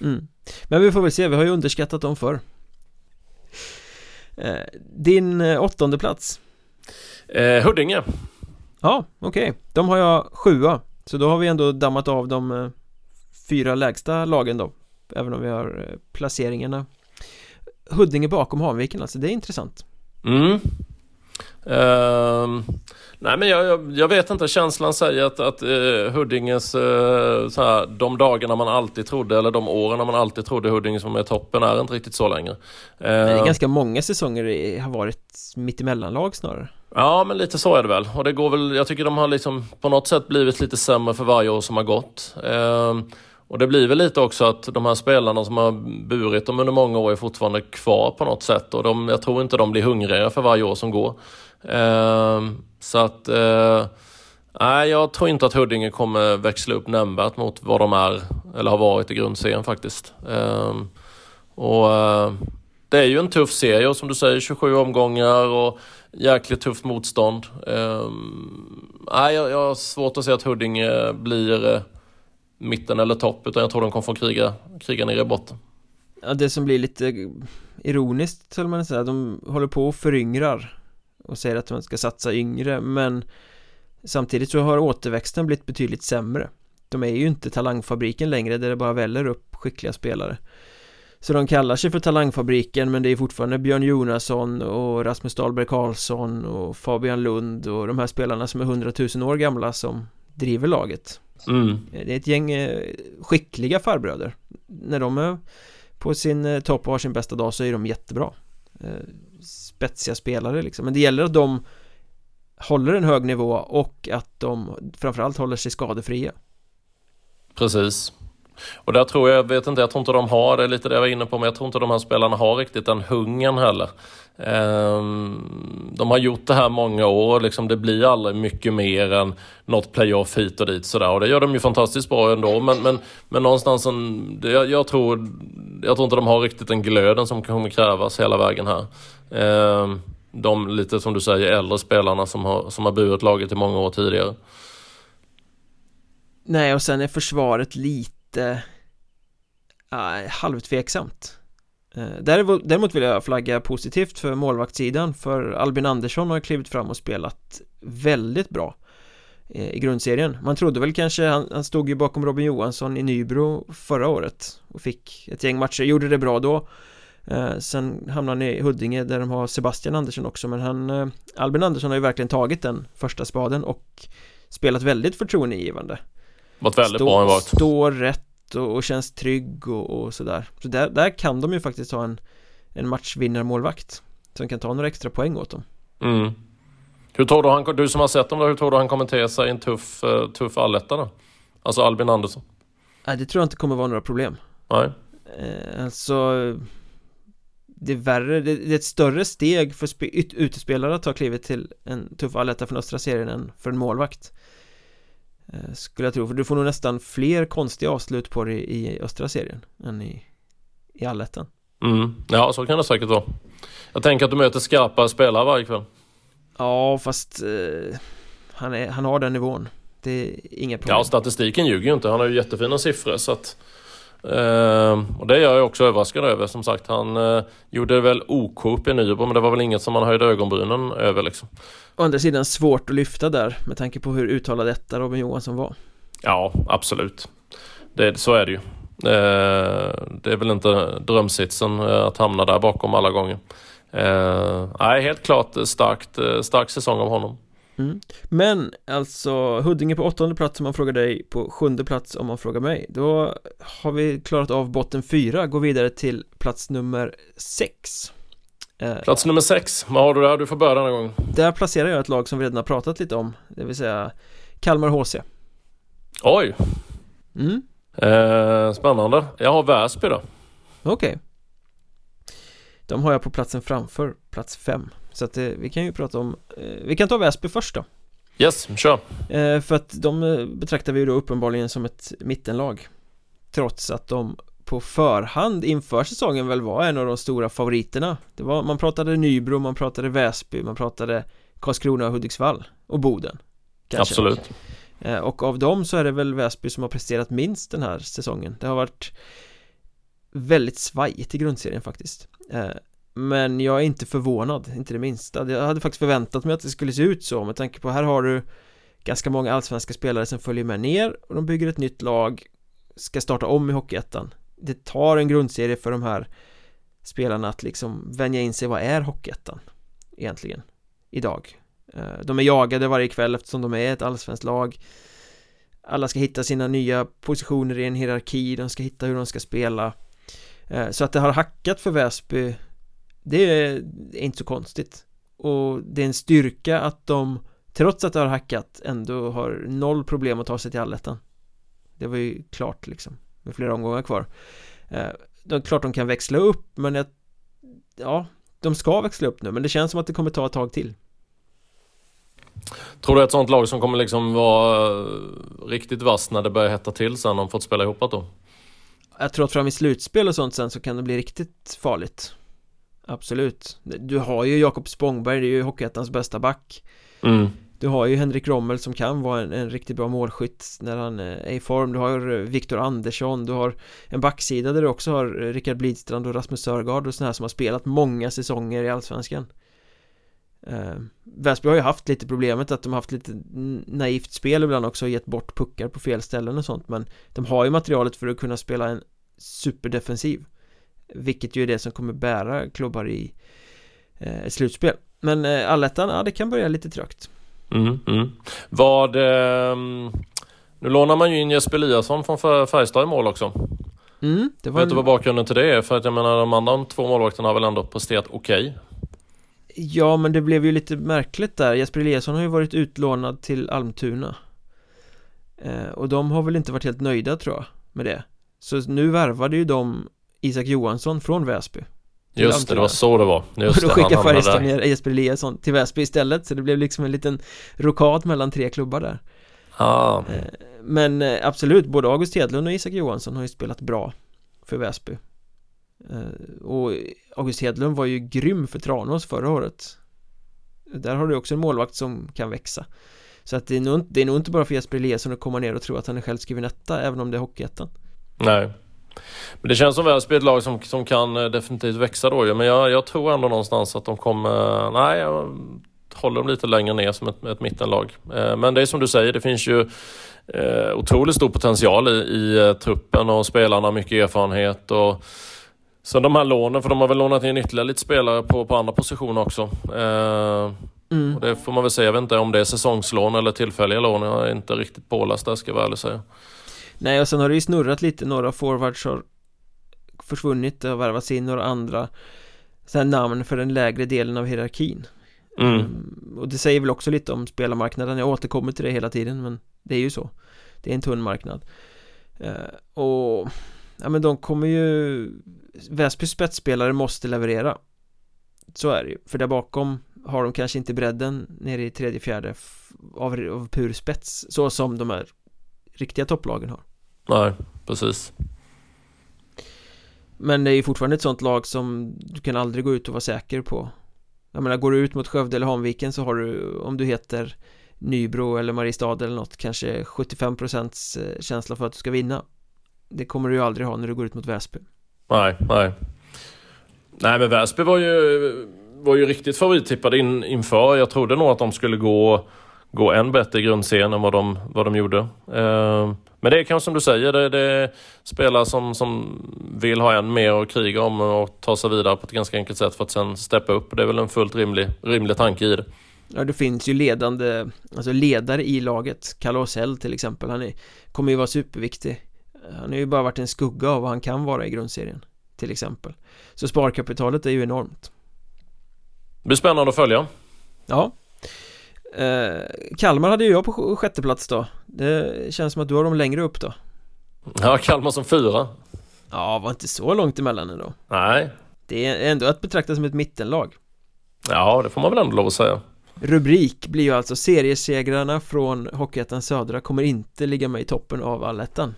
[0.00, 0.28] Mm.
[0.64, 2.40] Men vi får väl se, vi har ju underskattat dem förr.
[4.36, 4.54] Eh,
[4.96, 6.40] din eh, åttonde plats?
[7.28, 8.02] Eh, Huddinge.
[8.80, 9.50] Ja, okej.
[9.50, 9.60] Okay.
[9.72, 10.80] De har jag sjua.
[11.04, 12.68] Så då har vi ändå dammat av de eh,
[13.48, 14.72] fyra lägsta lagen då
[15.16, 16.86] Även om vi har eh, placeringarna
[17.90, 19.84] Huddinge bakom Hanviken alltså, det är intressant
[20.24, 20.60] Mm
[21.66, 22.62] uh,
[23.18, 26.80] Nej men jag, jag, jag, vet inte, känslan säger att, att uh, Huddinges, uh,
[27.56, 31.22] här, de dagarna man alltid trodde, eller de åren man alltid trodde Huddinge som är
[31.22, 32.56] toppen är inte riktigt så längre.
[32.98, 36.68] Det är ganska många säsonger det har varit mittemellanlag snarare.
[36.94, 38.08] Ja men lite så är det väl.
[38.16, 41.14] Och det går väl, jag tycker de har liksom på något sätt blivit lite sämre
[41.14, 42.34] för varje år som har gått.
[43.50, 45.72] Och det blir väl lite också att de här spelarna som har
[46.08, 49.42] burit dem under många år är fortfarande kvar på något sätt och de, jag tror
[49.42, 51.14] inte de blir hungrigare för varje år som går.
[51.62, 52.40] Eh,
[52.80, 53.84] så att eh,
[54.60, 58.22] Nej, jag tror inte att Huddinge kommer växla upp nämnvärt mot vad de är
[58.58, 60.14] eller har varit i grundserien faktiskt.
[60.28, 60.74] Eh,
[61.54, 62.32] och eh,
[62.88, 65.78] Det är ju en tuff serie och som du säger 27 omgångar och
[66.12, 67.46] jäkligt tufft motstånd.
[67.66, 68.10] Eh,
[69.12, 71.80] nej, jag, jag har svårt att se att Huddinge blir eh,
[72.60, 75.58] mitten eller topp utan jag tror de kommer få kriga, kriga nere i botten.
[76.22, 77.30] Ja, det som blir lite
[77.84, 80.78] ironiskt skulle man säga, de håller på och föryngrar
[81.24, 83.24] och säger att man ska satsa yngre men
[84.04, 86.48] samtidigt så har återväxten blivit betydligt sämre.
[86.88, 90.38] De är ju inte talangfabriken längre där det bara väller upp skickliga spelare.
[91.20, 95.66] Så de kallar sig för talangfabriken men det är fortfarande Björn Jonasson och Rasmus Dahlberg
[95.66, 100.68] Karlsson och Fabian Lund och de här spelarna som är hundratusen år gamla som driver
[100.68, 101.20] laget.
[101.48, 101.78] Mm.
[101.92, 105.38] Det är ett gäng eh, skickliga farbröder När de är
[105.98, 108.32] på sin eh, topp och har sin bästa dag så är de jättebra
[108.80, 108.90] eh,
[109.40, 111.64] Spetsiga spelare liksom Men det gäller att de
[112.56, 116.32] håller en hög nivå och att de framförallt håller sig skadefria.
[117.54, 118.12] Precis.
[118.76, 120.88] Och där tror jag, jag vet inte, jag tror inte de har, det är lite
[120.88, 123.00] det jag var inne på, men jag tror inte de här spelarna har riktigt den
[123.00, 123.88] hungern heller.
[124.42, 129.34] Ehm, de har gjort det här många år, liksom det blir aldrig mycket mer än
[129.64, 131.10] något playoff hit och dit sådär.
[131.10, 132.60] Och det gör de ju fantastiskt bra ändå.
[132.60, 135.28] Men, men, men någonstans, en, jag, jag, tror,
[135.82, 138.86] jag tror inte de har riktigt den glöden som kommer krävas hela vägen här.
[139.30, 140.00] Ehm,
[140.32, 143.78] de lite som du säger äldre spelarna som har, som har burit laget i många
[143.78, 144.34] år tidigare.
[146.44, 148.56] Nej, och sen är försvaret lite äh,
[150.28, 151.40] halvtveksamt.
[151.94, 156.96] Eh, däremot vill jag flagga positivt för målvaktssidan för Albin Andersson har klivit fram och
[156.96, 158.74] spelat väldigt bra
[159.48, 160.38] eh, i grundserien.
[160.42, 164.60] Man trodde väl kanske, han, han stod ju bakom Robin Johansson i Nybro förra året
[164.68, 166.68] och fick ett gäng matcher, gjorde det bra då.
[167.24, 171.62] Eh, sen hamnade han i Huddinge där de har Sebastian Andersson också men han Albin
[171.62, 174.06] Andersson har ju verkligen tagit den första spaden och
[174.48, 175.98] spelat väldigt förtroendeingivande.
[176.60, 180.48] Varit väldigt Stå, bra varit Står rätt och, och känns trygg och, och sådär.
[180.62, 182.20] Så där, där kan de ju faktiskt ha en,
[182.74, 184.02] en matchvinnarmålvakt
[184.34, 185.62] Som kan ta några extra poäng åt dem.
[186.02, 186.30] Mm.
[187.12, 189.04] Hur tror du han, du som har sett dem då, hur tror du han kommer
[189.04, 191.08] te sig i en tuff, uh, tuff alletta då?
[191.62, 192.42] Alltså Albin Andersson.
[193.06, 194.36] Nej det tror jag inte kommer vara några problem.
[194.68, 194.90] Nej.
[195.38, 196.32] Eh, Alltså
[197.66, 199.88] det är värre, det, det är ett större steg för
[200.34, 204.32] utespelare att ta klivet till en tuff alletta från östra serien än för en målvakt.
[204.32, 204.38] Eh,
[205.74, 209.28] skulle jag tro, för du får nog nästan fler konstiga avslut på det i östra
[209.28, 210.24] serien än i,
[210.94, 211.46] i allettan.
[211.82, 212.14] Mm.
[212.28, 213.24] Ja, så kan det säkert vara.
[213.92, 215.84] Jag tänker att du möter skarpa spelare varje kväll.
[216.58, 217.98] Ja, fast eh,
[218.52, 219.68] han, är, han har den nivån.
[220.02, 220.96] Det är inga problem.
[220.96, 223.56] Ja, statistiken ljuger ju inte, han har ju jättefina siffror så att
[224.24, 226.46] Uh, och det är jag också överraskad över.
[226.46, 229.92] Som sagt, han uh, gjorde väl OK i Nybro, men det var väl inget som
[229.92, 231.48] man höjde ögonbrynen över liksom.
[231.96, 235.56] Å andra sidan svårt att lyfta där, med tanke på hur uttalad detta Robin Johansson
[235.56, 235.74] var.
[236.22, 237.28] Ja, absolut.
[237.94, 238.58] Det, så är det ju.
[238.58, 243.38] Uh, det är väl inte drömsitsen att hamna där bakom alla gånger.
[244.78, 247.38] Nej, helt klart starkt, stark säsong av honom.
[247.80, 248.00] Mm.
[248.24, 252.38] Men alltså Huddinge på åttonde plats om man frågar dig På sjunde plats om man
[252.38, 258.12] frågar mig Då har vi klarat av botten fyra Går vidare till plats nummer sex
[258.78, 260.36] eh, Plats nummer sex, vad har du där?
[260.36, 263.00] Du får börja denna gång Där placerar jag ett lag som vi redan har pratat
[263.00, 264.12] lite om Det vill säga
[264.60, 265.16] Kalmar HC
[266.22, 266.56] Oj!
[267.34, 267.62] Mm.
[267.96, 270.22] Eh, spännande Jag har Väsby då
[270.82, 271.16] Okej okay.
[272.86, 276.18] De har jag på platsen framför, plats fem så att eh, vi kan ju prata
[276.18, 277.84] om eh, Vi kan ta Väsby först då.
[278.38, 278.98] Yes, kör.
[279.28, 282.88] Eh, För att de betraktar vi ju då uppenbarligen som ett mittenlag.
[283.50, 288.16] Trots att de på förhand inför säsongen väl var en av de stora favoriterna.
[288.34, 291.24] Det var, man pratade Nybro, man pratade Väsby, man pratade
[291.60, 293.38] Karlskrona och Hudiksvall och Boden.
[293.88, 294.12] Kanske.
[294.12, 294.50] Absolut.
[295.22, 298.56] Och av dem så är det väl Väsby som har presterat minst den här säsongen.
[298.60, 299.12] Det har varit
[300.32, 302.28] väldigt svajigt i grundserien faktiskt
[303.14, 305.50] men jag är inte förvånad, inte det minsta.
[305.50, 308.02] Jag hade faktiskt förväntat mig att det skulle se ut så med tanke på här
[308.02, 308.42] har du
[309.04, 312.46] Ganska många allsvenska spelare som följer med ner och de bygger ett nytt lag
[312.96, 314.34] Ska starta om i Hockeyettan.
[314.56, 316.28] Det tar en grundserie för de här
[317.02, 319.60] Spelarna att liksom vänja in sig, vad är Hockeyettan?
[320.16, 320.62] Egentligen
[321.10, 321.58] Idag?
[321.94, 324.76] Eh, de är jagade varje kväll eftersom de är ett allsvenskt lag.
[325.82, 329.40] Alla ska hitta sina nya positioner i en hierarki De ska hitta hur de ska
[329.40, 329.92] spela.
[330.66, 332.54] Eh, så att det har hackat för Väsby
[333.22, 335.06] det är inte så konstigt.
[335.36, 337.38] Och det är en styrka att de
[337.72, 341.18] trots att det har hackat ändå har noll problem att ta sig till allettan.
[341.94, 344.26] Det var ju klart liksom med flera omgångar kvar.
[344.88, 345.08] Eh,
[345.44, 347.06] det är klart de kan växla upp men jag,
[347.96, 348.26] ja
[348.60, 350.72] de ska växla upp nu men det känns som att det kommer ta ett tag
[350.72, 350.94] till.
[353.00, 355.04] Tror du ett sånt lag som kommer liksom vara
[355.66, 358.24] riktigt vass när det börjar hetta till sen de fått spela ihop då?
[359.18, 362.34] Jag tror att fram i slutspel och sånt sen så kan det bli riktigt farligt
[363.10, 363.80] Absolut.
[363.82, 366.84] Du har ju Jakob Spångberg, det är ju Hockeyettans bästa back.
[367.22, 367.48] Mm.
[367.78, 371.20] Du har ju Henrik Rommel som kan vara en, en riktigt bra målskytt när han
[371.20, 371.92] är i form.
[371.92, 373.74] Du har eh, Viktor Andersson, du har
[374.06, 377.44] en backsida där du också har Rickard Blidstrand och Rasmus Sörgard och sådana här som
[377.44, 379.46] har spelat många säsonger i Allsvenskan.
[380.68, 383.42] Uh, Väsby har ju haft lite problemet att de har haft lite
[383.86, 387.44] naivt spel ibland också och gett bort puckar på fel ställen och sånt men de
[387.44, 389.02] har ju materialet för att kunna spela en
[389.38, 390.44] superdefensiv
[391.14, 393.32] vilket ju är det som kommer bära klubbar i
[394.18, 397.30] eh, slutspel Men eh, allettan, ja det kan börja lite trögt
[397.70, 398.30] mm, mm.
[398.68, 399.76] Vad eh,
[400.78, 403.52] Nu lånar man ju in Jesper Eliasson från Färjestad i mål också
[404.20, 405.82] mm, det var Vet du vad bakgrunden till det är?
[405.82, 408.72] För att jag menar de andra två målvakterna har väl ändå presterat okej okay.
[409.74, 413.70] Ja, men det blev ju lite märkligt där Jesper Eliasson har ju varit utlånad till
[413.70, 414.36] Almtuna
[415.56, 418.24] eh, Och de har väl inte varit helt nöjda tror jag med det
[418.58, 420.08] Så nu värvade ju de
[420.40, 421.80] Isak Johansson från Väsby.
[422.34, 423.44] Just det, det var så det var.
[423.56, 427.04] Just Och då skickade Färjestad ner Jesper Eliasson till Väsby istället Så det blev liksom
[427.04, 427.38] en liten
[427.76, 429.18] rokad mellan tre klubbar där.
[429.76, 430.22] Ah,
[430.82, 434.12] Men eh, absolut, både August Hedlund och Isak Johansson har ju spelat bra
[434.62, 435.18] för Väsby.
[436.10, 436.92] Eh, Och
[437.36, 439.96] August Hedlund var ju grym för Tranås förra året.
[440.94, 442.86] Där har du också en målvakt som kan växa.
[443.44, 445.58] Så att det är nog, det är nog inte bara för Jesper Eliasson att komma
[445.58, 447.88] ner och tro att han är självskriven etta även om det är Hockeyettan.
[448.36, 448.70] Nej
[449.60, 452.46] Men det känns som Väsby är ett lag som, som kan eh, definitivt växa då
[452.46, 455.58] ju Men jag, jag tror ändå någonstans att de kommer Nej, jag
[456.14, 459.08] håller dem lite längre ner som ett, ett mittenlag eh, Men det är som du
[459.08, 459.80] säger, det finns ju
[460.54, 465.24] eh, otroligt stor potential i, i truppen och spelarna har mycket erfarenhet och
[466.02, 468.76] Sen de här lånen, för de har väl lånat in ytterligare lite spelare på, på
[468.76, 469.62] andra positioner också.
[469.94, 470.72] Eh,
[471.10, 471.34] mm.
[471.34, 474.00] och det får man väl säga, jag vet inte om det är säsongslån eller tillfälliga
[474.00, 474.22] lån.
[474.22, 476.20] Jag är inte riktigt påläst där ska jag väl ärligt säga.
[477.00, 479.22] Nej och sen har det ju snurrat lite, några forwards har
[480.18, 482.08] försvunnit, det har värvats in några andra
[482.86, 485.06] Sen namn för den lägre delen av hierarkin.
[485.58, 485.74] Mm.
[485.74, 489.42] Mm, Och det säger väl också lite om spelarmarknaden, jag återkommer till det hela tiden
[489.42, 490.30] men det är ju så.
[490.82, 491.64] Det är en tunn marknad.
[492.38, 492.54] Eh,
[492.94, 493.48] Och
[494.02, 495.28] Ja men de kommer ju
[495.90, 497.78] Väsbys spetsspelare måste leverera.
[498.74, 502.20] Så är det ju, för där bakom har de kanske inte bredden nere i tredje,
[502.20, 502.54] fjärde
[503.14, 505.28] av, av pur spets Så som de här
[505.92, 506.80] riktiga topplagen har
[507.30, 507.52] Nej,
[507.86, 508.32] precis.
[510.36, 513.14] Men det är ju fortfarande ett sånt lag som du kan aldrig gå ut och
[513.14, 513.88] vara säker på
[514.52, 517.56] Jag menar, går du ut mot Skövde eller Hanviken så har du, om du heter
[517.98, 522.42] Nybro eller Mariestad eller något, kanske 75% eh, känsla för att du ska vinna
[523.08, 524.78] Det kommer du ju aldrig ha när du går ut mot Väsby
[525.28, 525.92] Nej, nej.
[527.10, 530.96] Nej men Väsby var ju, var ju riktigt favorittippade in, inför.
[530.96, 532.48] Jag trodde nog att de skulle gå,
[532.92, 535.18] gå än bättre grundserien än vad de, vad de gjorde.
[535.52, 539.42] Eh, men det är kanske som du säger, det, det spelare som, som
[539.80, 542.78] vill ha än mer att kriga om och ta sig vidare på ett ganska enkelt
[542.78, 543.96] sätt för att sen steppa upp.
[543.96, 545.84] Det är väl en fullt rimlig, rimlig tanke i det.
[546.34, 550.72] Ja, det finns ju ledande, alltså ledare i laget Kalle Åsell till exempel, han är,
[551.12, 552.24] kommer ju vara superviktig
[552.80, 555.24] Han har ju bara varit en skugga av vad han kan vara i grundserien
[555.56, 556.12] Till exempel
[556.54, 558.10] Så sparkapitalet är ju enormt
[559.42, 560.26] Det blir spännande att följa.
[560.86, 561.12] Ja
[562.16, 562.60] eh,
[562.98, 566.04] Kalmar hade ju jag på sj- sjätte plats då Det känns som att du har
[566.04, 566.72] dem längre upp då
[567.62, 568.68] Ja, Kalmar som fyra.
[569.30, 571.48] Ja, var inte så långt emellan ändå Nej,
[571.86, 573.72] Det är ändå att betrakta som ett mittenlag
[574.48, 575.80] ja det får man väl ändå lov att säga.
[576.22, 581.44] Rubrik blir ju alltså seriesegrarna från Hockeyettan Södra kommer inte ligga med i toppen av
[581.44, 581.94] allettan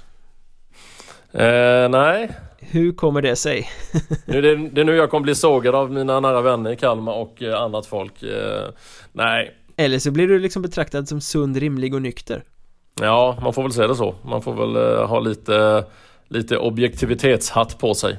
[1.35, 3.69] Eh, nej, Hur kommer det sig?
[4.27, 7.13] Nu det, det är nu jag kommer bli sågad av mina nära vänner i Kalmar
[7.15, 8.23] och eh, annat folk.
[8.23, 8.69] Eh,
[9.13, 12.45] nej, Eller så blir du liksom betraktad som sund, rimlig och nykter
[13.01, 14.15] ja man får väl säga det så.
[14.25, 15.85] Man får väl eh, ha lite,
[16.29, 18.19] lite objektivitetshatt på sig.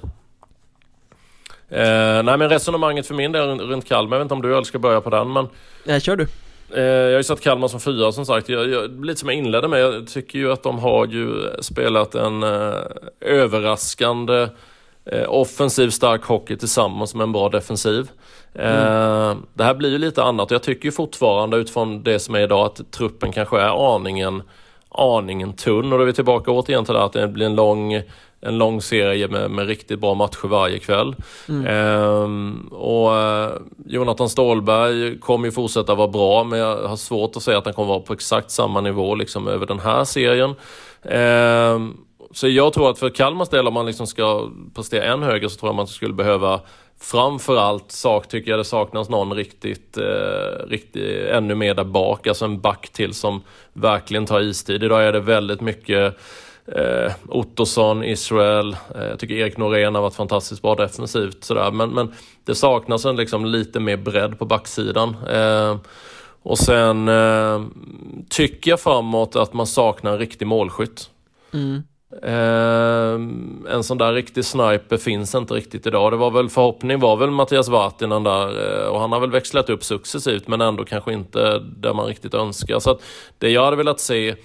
[1.70, 4.64] Eh, nej men resonemanget för min del runt Kalmar, jag vet inte om du eller
[4.64, 5.48] ska börja på den men
[5.84, 6.28] Nej, kör du
[6.76, 8.50] Eh, jag har ju satt Kalmar som fyra som sagt.
[8.50, 9.80] Jag, jag, lite som jag inledde med.
[9.80, 12.74] Jag tycker ju att de har ju spelat en eh,
[13.22, 14.48] överraskande
[15.06, 18.08] eh, offensiv stark hockey tillsammans med en bra defensiv.
[18.56, 22.36] Eh, Det här blir ju lite annat och jag tycker ju fortfarande utifrån det som
[22.36, 24.44] är idag att truppen kanske är aningen
[24.96, 27.56] aningen tunn och då är vi tillbaka återigen till det här att det blir en
[27.56, 28.02] lång
[28.46, 31.16] en lång serie med, med riktigt bra matcher varje kväll.
[31.68, 33.52] Ehm, och eh,
[33.86, 37.74] Jonathan Ståhlberg kommer ju fortsätta vara bra men jag har svårt att säga att han
[37.74, 40.56] kommer vara på exakt samma nivå liksom över den här serien.
[41.04, 41.98] Ehm,
[42.32, 45.60] så jag tror att för Kalmars del om man liksom ska prestera än högre så
[45.60, 46.60] tror jag man skulle behöva
[47.04, 52.46] Framförallt sak tycker jag det saknas någon riktigt, eh, riktigt ännu mer där bak, alltså
[52.46, 53.42] en back till som
[53.74, 54.84] verkligen tar istid.
[54.84, 56.18] Idag är det väldigt mycket
[56.66, 61.72] eh, Ottosson, Israel, eh, jag tycker Erik Norén har varit fantastiskt bra defensivt sådär.
[61.72, 62.14] Men, men
[62.46, 65.16] det saknas en liksom lite mer bredd på backsidan.
[65.30, 65.78] Eh,
[66.44, 67.64] och sen eh,
[68.30, 71.10] tycker jag framåt att man saknar en riktig målskytt.
[71.54, 71.84] mm.
[72.22, 73.14] Eh,
[73.74, 76.12] en sån där riktig sniper finns inte riktigt idag.
[76.12, 79.70] Det var väl förhoppning var väl Mattias Vartinen där eh, och han har väl växlat
[79.70, 82.80] upp successivt men ändå kanske inte där man riktigt önskar.
[82.80, 83.02] Så att
[83.38, 84.36] det jag hade velat se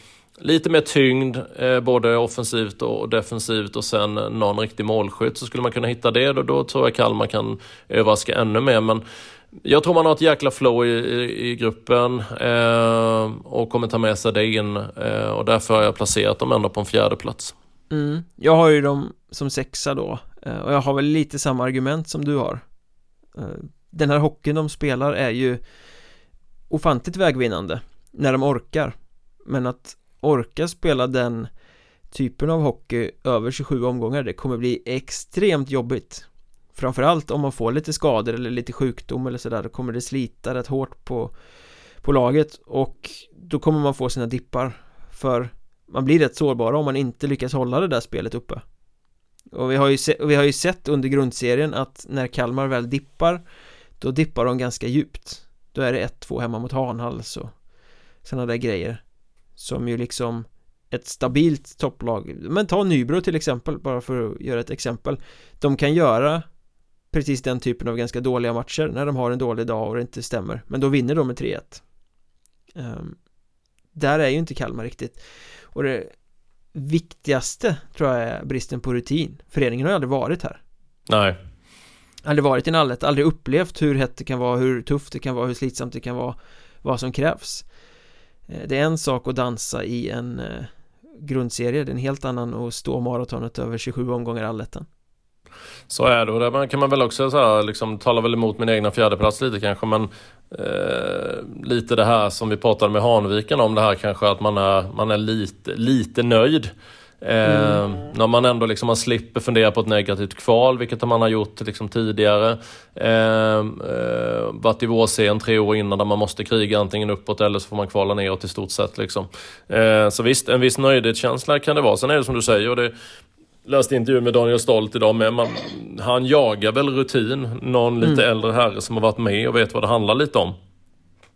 [0.41, 5.63] lite mer tyngd, eh, både offensivt och defensivt och sen någon riktig målskytt så skulle
[5.63, 6.33] man kunna hitta det.
[6.33, 8.81] Då, då tror jag Kalmar kan överraska ännu mer.
[8.81, 9.03] Men
[9.63, 13.99] jag tror man har ett jäkla flow i, i, i gruppen eh, och kommer ta
[13.99, 17.17] med sig det in eh, och därför har jag placerat dem ändå på en fjärde
[17.17, 17.55] plats.
[17.91, 18.21] Mm.
[18.37, 22.09] Jag har ju dem som sexa då eh, och jag har väl lite samma argument
[22.09, 22.61] som du har
[23.39, 23.45] eh,
[23.91, 25.59] Den här hockeyn de spelar är ju
[26.69, 27.81] ofantligt vägvinnande
[28.11, 28.93] när de orkar
[29.47, 31.47] Men att orka spela den
[32.11, 36.27] typen av hockey över 27 omgångar det kommer bli extremt jobbigt
[36.79, 40.55] Framförallt om man får lite skador eller lite sjukdom eller sådär då kommer det slita
[40.55, 41.37] rätt hårt på
[41.97, 44.83] på laget och då kommer man få sina dippar.
[45.11, 45.49] För
[45.89, 48.61] man blir rätt sårbara om man inte lyckas hålla det där spelet uppe.
[49.53, 52.91] Och vi har ju, se, vi har ju sett under grundserien att när Kalmar väl
[52.91, 53.49] dippar
[53.99, 55.47] då dippar de ganska djupt.
[55.73, 57.49] Då är det 1-2 hemma mot Hanhals och
[58.23, 59.05] sådana där grejer
[59.55, 60.45] som ju liksom
[60.91, 62.37] ett stabilt topplag.
[62.41, 65.21] Men ta Nybro till exempel bara för att göra ett exempel.
[65.61, 66.43] De kan göra
[67.11, 68.89] precis den typen av ganska dåliga matcher.
[68.89, 70.63] När de har en dålig dag och det inte stämmer.
[70.67, 71.61] Men då vinner de med 3-1
[72.75, 73.17] um,
[73.93, 75.21] där är ju inte Kalmar riktigt.
[75.63, 76.05] Och det
[76.73, 79.43] viktigaste tror jag är bristen på rutin.
[79.49, 80.63] Föreningen har ju aldrig varit här.
[81.09, 81.37] Nej.
[82.23, 85.19] Aldrig varit i en allet, aldrig upplevt hur hett det kan vara, hur tufft det
[85.19, 86.37] kan vara, hur slitsamt det kan vara
[86.83, 87.65] vad som krävs.
[88.47, 90.65] Eh, det är en sak att dansa i en eh,
[91.21, 94.87] grundserie, det är en helt annan att stå maratonet över 27 omgångar allettan
[95.87, 98.59] så är det och där kan man väl också så här, liksom, tala väl emot
[98.59, 100.03] min egna fjärdeplats lite kanske men
[100.59, 104.59] eh, lite det här som vi pratade med Hanviken om det här kanske att man
[104.59, 106.71] är, man är lite, lite nöjd.
[107.21, 108.13] Eh, mm.
[108.15, 111.61] När man ändå liksom, man slipper fundera på ett negativt kval, vilket man har gjort
[111.61, 112.59] liksom, tidigare.
[112.95, 117.59] Eh, eh, varit i vårserien tre år innan där man måste kriga antingen uppåt eller
[117.59, 118.99] så får man kvala neråt i stort sett.
[118.99, 119.27] Liksom.
[119.69, 121.97] Eh, så visst, en viss nöjdhetskänsla kan det vara.
[121.97, 122.93] Sen är det som du säger, och det,
[123.69, 125.33] läste intervju med Daniel Stolt idag med.
[125.33, 125.49] Man,
[126.01, 127.49] han jagar väl rutin.
[127.63, 128.31] Någon lite mm.
[128.31, 130.53] äldre herre som har varit med och vet vad det handlar lite om.